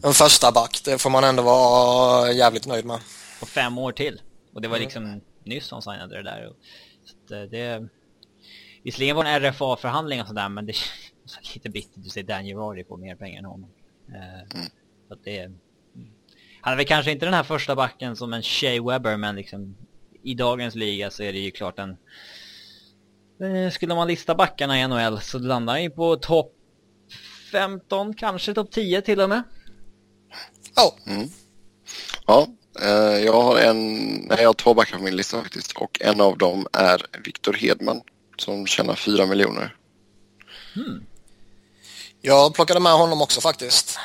[0.03, 0.81] en första back.
[0.85, 3.01] Det får man ändå vara jävligt nöjd med.
[3.41, 4.20] På fem år till.
[4.55, 4.85] Och det var mm.
[4.85, 5.20] liksom mm.
[5.45, 6.53] nyss han signade det där.
[7.28, 7.89] Så eh, det...
[8.83, 12.57] Visserligen var det en RFA-förhandling och sådär, men det är lite bittert att se Daniel
[12.57, 13.70] Rory på mer pengar än honom.
[14.09, 14.66] Eh, mm.
[15.09, 15.51] Så att det...
[16.61, 19.76] Han är väl kanske inte den här första backen som en Shea Webber, men liksom
[20.22, 21.96] i dagens liga så är det ju klart en
[23.40, 26.52] Eh, skulle man lista backarna i NHL så landar han ju på topp
[27.52, 29.42] 15, kanske topp 10 till och med.
[30.76, 30.96] Ja.
[31.06, 31.28] Mm.
[32.26, 32.46] Ja,
[32.82, 36.20] eh, jag har en, nej jag har två backar på min lista faktiskt och en
[36.20, 38.00] av dem är Viktor Hedman
[38.36, 39.76] som tjänar 4 miljoner.
[40.74, 41.06] Hmm.
[42.20, 43.98] Jag plockade med honom också faktiskt.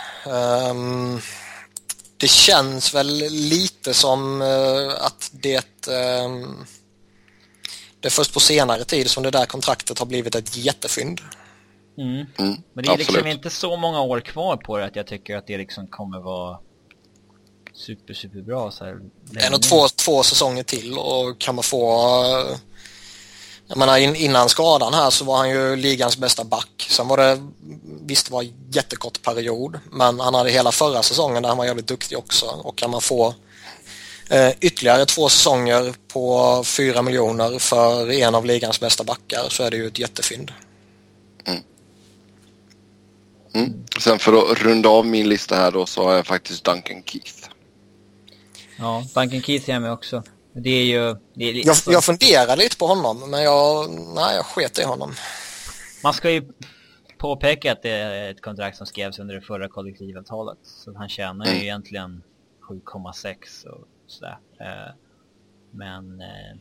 [0.71, 1.19] Um,
[2.17, 6.65] det känns väl lite som uh, att det um,
[7.99, 11.21] det är först på senare tid som det där kontraktet har blivit ett jättefynd.
[11.97, 12.25] Mm.
[12.37, 15.37] Mm, Men det är liksom inte så många år kvar på det att jag tycker
[15.37, 16.59] att det liksom kommer vara
[17.73, 18.71] super, super bra.
[18.71, 18.99] Så här.
[19.23, 22.57] Det är nog två, två säsonger till och kan man få...
[23.67, 26.87] Jag menar innan skadan här så var han ju ligans bästa back.
[26.89, 27.47] Sen var det,
[28.01, 31.65] visst det var en jättekort period, men han hade hela förra säsongen där han var
[31.65, 32.45] jävligt duktig också.
[32.45, 33.33] Och kan man få
[34.29, 39.71] Eh, ytterligare två säsonger på fyra miljoner för en av ligans bästa backar så är
[39.71, 40.51] det ju ett jättefynd.
[41.45, 41.61] Mm.
[43.53, 43.85] Mm.
[43.99, 47.49] Sen för att runda av min lista här då så har jag faktiskt Duncan Keith.
[48.77, 50.23] Ja, Duncan Keith är jag med också.
[50.57, 51.15] Det är ju...
[51.33, 55.13] Det är jag, jag funderar lite på honom men jag, nej, jag sket i honom.
[56.03, 56.51] Man ska ju
[57.17, 60.57] påpeka att det är ett kontrakt som skrevs under det förra kollektivavtalet.
[60.63, 61.57] Så han tjänar mm.
[61.57, 62.23] ju egentligen
[62.69, 64.37] 7,6 och sådär.
[64.59, 64.93] Eh,
[65.71, 66.57] men eh,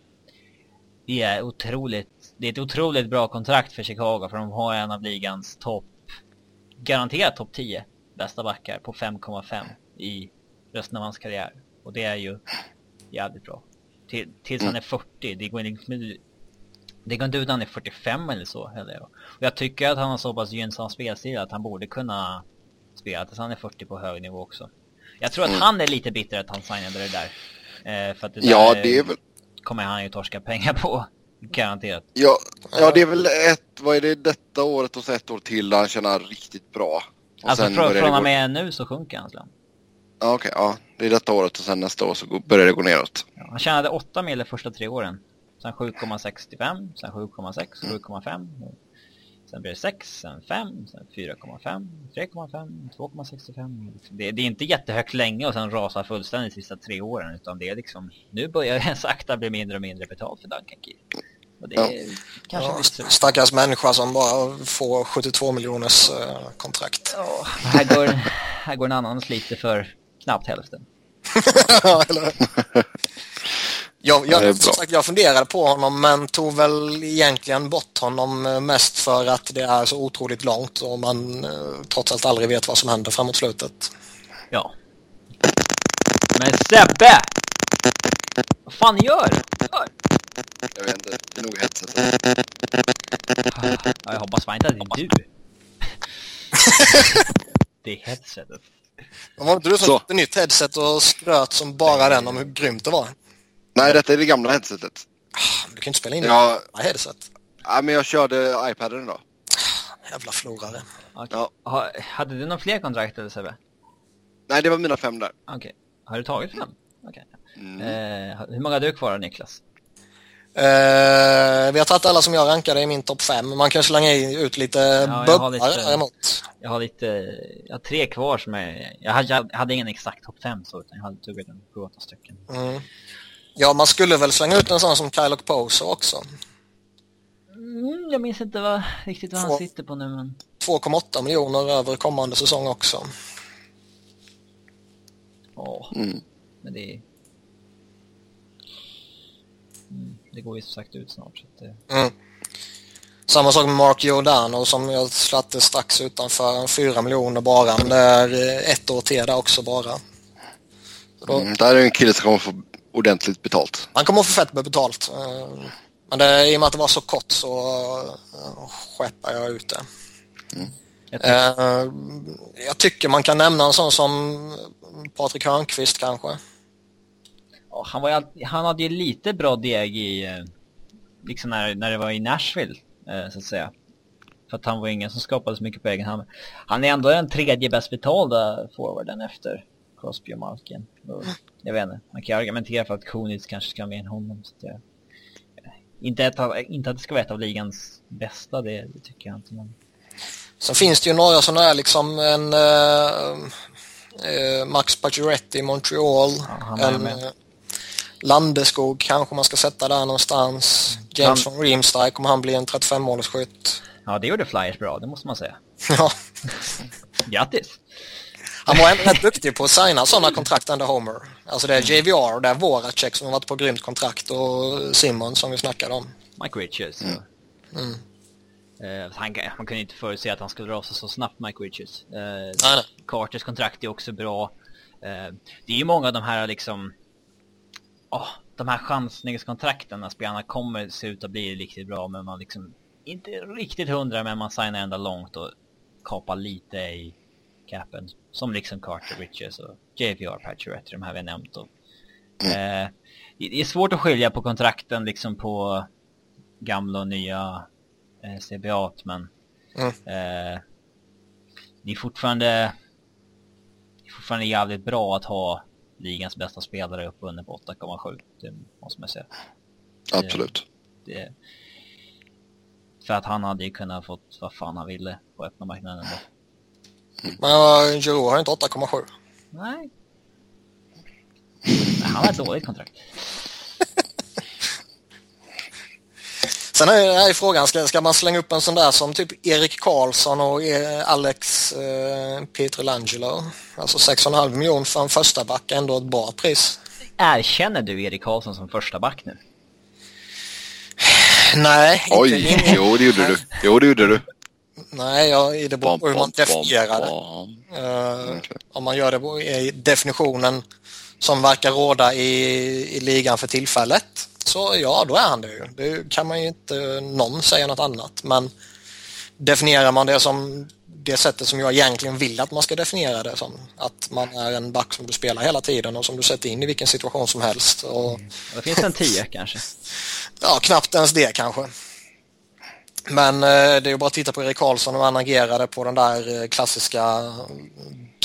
[1.07, 4.91] det är otroligt, det är ett otroligt bra kontrakt för Chicago för de har en
[4.91, 5.85] av ligans topp,
[6.79, 7.85] garanterat topp 10
[8.15, 9.65] bästa backar på 5,5
[9.99, 10.31] i
[10.73, 11.53] resten av hans karriär.
[11.85, 12.39] Och det är ju
[13.11, 13.63] jävligt bra.
[14.15, 16.17] Till, tills han är 40, det går inte
[17.05, 18.71] det går inte ut när han är 45 eller så.
[18.77, 19.11] Eller, och
[19.41, 22.45] jag tycker att han har så pass gynnsam spelstil att han borde kunna
[22.95, 24.71] spela tills han är 40 på hög nivå också.
[25.21, 25.63] Jag tror att mm.
[25.63, 27.25] han är lite bitter att han signade det där.
[28.11, 29.17] Eh, för att det ja, där det väl...
[29.63, 31.07] kommer han ju torska pengar på.
[31.41, 32.05] Garanterat.
[32.13, 32.37] Ja,
[32.81, 35.71] ja, det är väl ett, vad är det detta året och så ett år till
[35.71, 37.03] där han tjänar riktigt bra.
[37.43, 39.49] Och alltså från, från och med nu så sjunker hans lön.
[40.21, 40.51] Ja, okej.
[40.51, 43.27] Okay, ja, det är detta året och sen nästa år så börjar det gå neråt.
[43.35, 45.21] Ja, han tjänade 8 mil de första tre åren.
[45.63, 48.49] Sen 7,65, sen 7,6, 7,5.
[49.51, 53.93] Sen blir det 6, sen 5, sen 4,5, 3,5, 2,65.
[54.11, 57.59] Det, det, är inte jättehögt länge och sen rasar fullständigt de sista tre åren utan
[57.59, 61.27] det är liksom, nu börjar det sakta bli mindre och mindre betalt för Duncan Keith.
[61.61, 62.15] Och det är ja.
[62.49, 67.15] kanske ja, stackars människa som bara får 72 miljoners uh, kontrakt.
[67.17, 68.07] Ja, här går,
[68.65, 69.95] här går en annan sliter för
[70.25, 70.87] knappt hälften.
[74.07, 78.99] Jag, jag, som sagt, jag funderade på honom men tog väl egentligen bort honom mest
[78.99, 81.51] för att det är så otroligt långt och man eh,
[81.89, 83.93] trots allt aldrig vet vad som händer framåt slutet.
[84.51, 84.73] Ja.
[86.39, 87.21] Men Sebbe!
[88.65, 89.67] Vad fan gör du?
[90.77, 91.97] Jag vet inte, det är nog headsetet.
[94.05, 95.29] Ja, jag hoppas fan inte att det är du.
[97.83, 98.61] det är headsetet.
[99.37, 102.85] Var inte du som köpte nytt headset och skröt som bara den om hur grymt
[102.85, 103.09] det var?
[103.75, 105.07] Nej, detta är det gamla headsetet.
[105.33, 106.61] Ah, du kan inte spela in ja.
[106.77, 107.31] det headset.
[107.65, 109.21] Ja, men jag körde iPaden då.
[110.11, 110.83] Jävla förlorare.
[111.15, 111.47] Okay.
[111.65, 111.91] Ja.
[112.01, 113.55] hade du några fler kontrakt eller Sebbe?
[114.49, 115.33] Nej, det var mina fem där.
[115.45, 115.57] Okej.
[115.57, 115.73] Okay.
[116.05, 116.69] Har du tagit fem?
[117.09, 117.25] Okej.
[117.29, 117.65] Okay.
[117.65, 117.81] Mm.
[117.81, 119.63] Eh, hur många har du kvar Niklas?
[120.57, 123.59] Uh, vi har tagit alla som jag rankade i min topp 5.
[123.59, 126.45] Man kan slänga ut lite ja, bubbar däremot.
[126.61, 127.07] Jag har lite,
[127.65, 130.81] jag har tre kvar som är, jag hade, jag hade ingen exakt topp 5 så
[130.81, 132.37] utan jag hade tagit en sju, åtta stycken.
[132.49, 132.81] Mm.
[133.55, 136.23] Ja, man skulle väl slänga ut en sån som Kyle Poser också.
[137.55, 140.35] Mm, jag minns inte vad, riktigt vad han sitter på nu men...
[140.67, 143.07] 2,8 miljoner över kommande säsong också.
[145.57, 146.21] Ja, mm.
[146.63, 147.01] men det...
[149.91, 151.39] Mm, det går ju som sagt ut snart.
[151.39, 151.95] Så, det...
[151.95, 152.13] mm.
[153.27, 157.79] Samma sak med Mark Giordano som jag satte strax utanför 4 miljoner bara.
[157.79, 159.99] Men det är eh, ett år till där också bara.
[161.27, 161.41] Då...
[161.41, 162.63] Mm, där är en kille som kommer få
[162.93, 163.89] ordentligt betalt.
[163.93, 165.11] Han kommer få fett med betalt.
[165.15, 165.49] Eh,
[166.11, 169.69] men det, i och med att det var så kort så uh, skeppar jag ut
[169.69, 169.81] det.
[170.57, 170.71] Mm.
[171.11, 171.85] Jag, tycker...
[171.85, 171.93] Uh,
[172.67, 174.59] jag tycker man kan nämna en sån som
[175.17, 176.29] Patrik Hörnqvist kanske.
[177.87, 180.43] Han, var, han hade ju lite bra deg i,
[181.27, 182.75] liksom när, när det var i Nashville,
[183.33, 183.73] så att säga.
[184.51, 186.23] För att han var ingen som skapade så mycket på egen hand.
[186.67, 189.65] Han är ändå den tredje bäst betalda forwarden efter
[190.01, 190.87] Crosby och Malkin.
[191.09, 191.25] Och,
[191.63, 194.45] jag vet inte, man kan argumentera för att Kunitz kanske ska med än honom.
[194.45, 194.81] Så det,
[196.01, 196.39] inte, ett
[196.69, 199.55] inte att det ska vara ett av ligans bästa, det, det tycker jag inte.
[199.55, 199.75] Men...
[200.59, 203.37] Sen finns det ju några sådana här liksom en uh,
[204.31, 206.31] uh, Max Pacioretty i Montreal.
[206.79, 207.09] Ja, en
[208.25, 210.99] Landeskog kanske man ska sätta där någonstans.
[211.11, 211.55] James han...
[211.55, 213.83] von Riemsdijk, kommer han bli en 35-målsskytt?
[214.07, 215.57] Ja, det gjorde Flyers bra, det måste man säga.
[215.99, 216.13] ja.
[217.27, 217.79] Grattis!
[218.67, 221.15] Han var ändå rätt duktig på att signa sådana kontrakt under Homer.
[221.47, 225.37] Alltså det är JVR, det är Voracek som har varit på grymt kontrakt och Simon
[225.37, 226.09] som vi snackade om.
[226.43, 227.03] Mike Richards.
[227.03, 227.17] Mm.
[227.73, 227.95] Mm.
[228.85, 232.05] Uh, han, man kunde inte förutse att han skulle dra sig så snabbt, Mike Richards.
[232.05, 232.85] Uh, nej, nej.
[233.07, 234.53] Carters kontrakt är också bra.
[234.95, 235.35] Uh,
[235.67, 236.93] det är ju många av de här liksom...
[238.15, 242.39] Oh, de här chansningskontrakten när spelarna kommer se ut att bli riktigt bra men man
[242.39, 242.75] liksom
[243.05, 245.51] inte riktigt hundra men man signar ändå långt och
[246.05, 247.15] kapar lite i
[247.67, 248.09] capen.
[248.33, 251.57] Som liksom Carter Riches och JVR Patcherette, de här vi har nämnt.
[251.57, 251.69] Och,
[252.45, 252.89] eh,
[253.39, 255.85] det är svårt att skilja på kontrakten liksom på
[256.61, 257.67] gamla och nya
[258.23, 259.29] eh, CBA men
[259.77, 259.89] mm.
[259.89, 260.61] eh,
[261.83, 262.73] det är fortfarande
[264.03, 265.65] det är fortfarande jävligt bra att ha
[266.05, 268.21] ligans bästa spelare uppbunden på 8,7.
[268.41, 269.27] Det måste man säga.
[270.13, 270.67] Absolut.
[271.05, 271.35] Det, det,
[273.07, 276.17] för att han hade ju kunnat fått vad fan han ville på öppna marknaden då.
[277.41, 279.05] Men Giroud har inte 8,7.
[279.51, 279.91] Nej.
[282.03, 282.93] Han har ett dåligt kontrakt.
[286.77, 289.81] Sen är, är frågan, ska, ska man slänga upp en sån där som typ Erik
[289.81, 293.45] Karlsson och eh, Alex eh, Pietrangelo?
[293.77, 296.81] Alltså 6,5 miljoner för en första back, ändå ett bra pris.
[297.17, 299.39] Erkänner du Erik Karlsson som första back nu?
[301.57, 302.07] Nej.
[302.11, 303.37] Oj, jo det gjorde du.
[303.63, 304.21] Jo det gjorde du.
[304.91, 307.07] Nej, jag, det beror på hur man definierar det.
[307.81, 308.57] Uh, okay.
[308.73, 310.63] Om man gör det i definitionen
[311.19, 315.67] som verkar råda i, i ligan för tillfället så ja, då är han det ju.
[315.77, 318.25] Det kan man ju inte någon säga något annat.
[318.25, 318.51] Men
[319.37, 320.69] definierar man det som
[321.05, 323.53] det sättet som jag egentligen vill att man ska definiera det som.
[323.77, 326.63] Att man är en back som du spelar hela tiden och som du sätter in
[326.63, 327.83] i vilken situation som helst.
[327.83, 328.15] Och...
[328.15, 328.31] Mm.
[328.55, 329.59] Det finns en tio kanske?
[330.41, 331.67] Ja, knappt ens det kanske.
[333.09, 335.85] Men eh, det är ju bara att titta på Erik Karlsson och han agerade på
[335.85, 337.33] den där eh, klassiska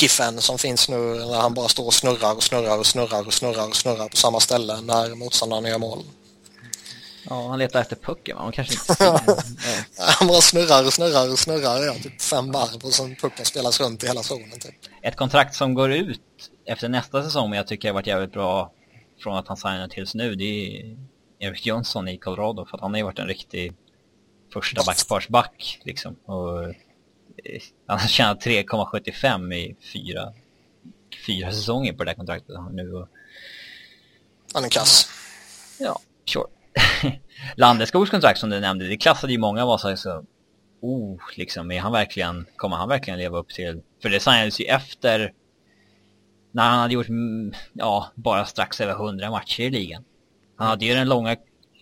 [0.01, 3.33] giffen som finns nu när han bara står och snurrar och snurrar och snurrar och
[3.33, 6.03] snurrar och snurrar på samma ställe när motståndaren gör mål.
[7.29, 8.43] Ja, han letar efter pucken va?
[8.43, 9.03] Han kanske inte...
[9.97, 13.81] han bara snurrar och snurrar och snurrar ja, typ fem varv och sen pucken spelas
[13.81, 14.75] runt i hela zonen typ.
[15.01, 16.21] Ett kontrakt som går ut
[16.65, 18.71] efter nästa säsong men jag tycker har varit jävligt bra
[19.23, 20.97] från att han signade tills nu det är
[21.39, 23.73] Erik Jönsson i Colorado för att han har ju varit en riktig
[24.53, 26.15] första backparsback liksom.
[26.25, 26.73] Och
[27.87, 30.33] han har tjänat 3,75 i fyra,
[31.27, 32.93] fyra säsonger på det där kontraktet nu.
[32.93, 33.07] Och...
[34.53, 35.09] Han är kass.
[35.79, 36.47] Ja, sure.
[37.57, 40.25] Landeskogs kontrakt som du nämnde, det klassade ju många av oss så
[40.81, 44.65] oh, liksom, är han verkligen, kommer han verkligen leva upp till, för det signades ju
[44.65, 45.33] efter
[46.51, 50.03] när han hade gjort, mm, ja, bara strax över 100 matcher i ligan.
[50.55, 51.35] Han hade ju den långa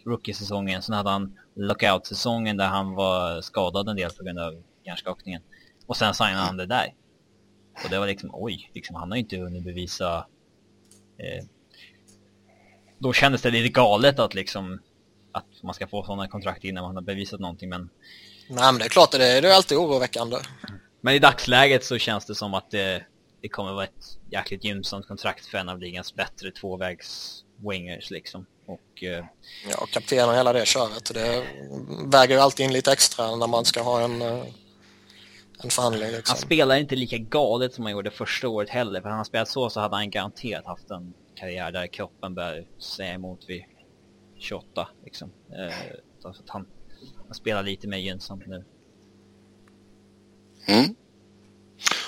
[0.06, 5.42] rookie-säsongen, sen hade han lockout-säsongen där han var skadad en del på grund av hjärnskakningen.
[5.86, 6.94] Och sen signade han det där.
[7.84, 10.28] Och det var liksom, oj, liksom, han har ju inte hunnit bevisa...
[11.18, 11.46] Eh,
[13.00, 14.80] då kändes det lite galet att liksom
[15.32, 17.90] att man ska få sådana kontrakt innan man har bevisat någonting men...
[18.50, 20.38] Nej men det är klart det är, det är alltid oroväckande.
[21.02, 23.06] Men i dagsläget så känns det som att det,
[23.42, 28.46] det kommer vara ett jäkligt gynnsamt kontrakt för en av ligans bättre tvåvägs wingers liksom.
[28.68, 29.26] Och, eh...
[29.70, 31.14] Ja, kapten och hela det köret.
[31.14, 31.44] Det
[32.06, 34.44] väger ju alltid in lite extra när man ska ha en, eh,
[35.64, 36.12] en förhandling.
[36.12, 36.24] Liksom.
[36.28, 39.02] Han spelar inte lika galet som han gjorde första året heller.
[39.02, 42.66] För han har spelat så så hade han garanterat haft en karriär där kroppen börjar
[42.80, 43.64] säga emot vid
[44.38, 44.88] 28.
[45.04, 45.32] Liksom.
[45.50, 45.74] Eh,
[46.22, 46.66] så att han,
[47.26, 48.66] han spelar lite mer gynnsamt nu.
[50.68, 50.96] Mm.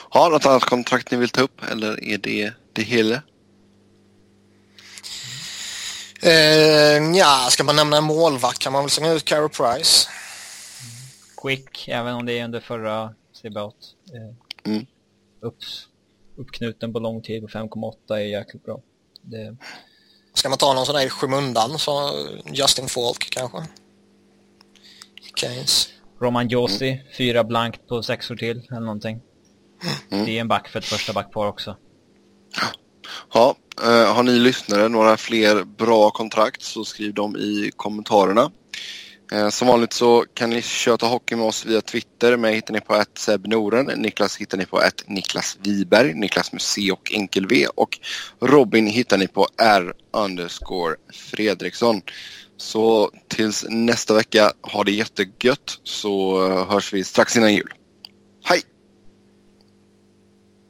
[0.09, 3.21] Har något annat kontrakt ni vill ta upp eller är det det hela?
[6.21, 10.09] Eh, ja, ska man nämna en målvakt kan man väl slänga ut Carey Price.
[11.41, 13.75] Quick, även om det är under förra Seabout.
[14.13, 14.35] Eh,
[14.71, 14.85] Mm.
[15.41, 15.87] upps,
[16.37, 18.81] uppknuten på lång tid på 5,8 är jäkligt bra.
[19.21, 19.57] Det,
[20.33, 22.11] Ska man ta någon sån där i skymundan så
[22.53, 23.57] Justin Falk kanske?
[25.35, 25.89] Keynes.
[26.21, 29.21] Roman Josi, fyra blankt på sexor till eller någonting.
[30.11, 30.25] Mm.
[30.25, 31.77] Det är en back för ett första backpar också.
[33.33, 38.51] Ja, eh, har ni lyssnare några fler bra kontrakt så skriv dem i kommentarerna.
[39.31, 42.37] Eh, som vanligt så kan ni köta hockey med oss via Twitter.
[42.37, 46.51] Mig hittar ni på att Seb Noren, Niklas hittar ni på att Niklas Wiberg, Niklas
[46.51, 47.99] med C och enkel V och
[48.41, 52.01] Robin hittar ni på R underscore Fredriksson.
[52.57, 57.73] Så tills nästa vecka, ha det jättegött så eh, hörs vi strax innan jul.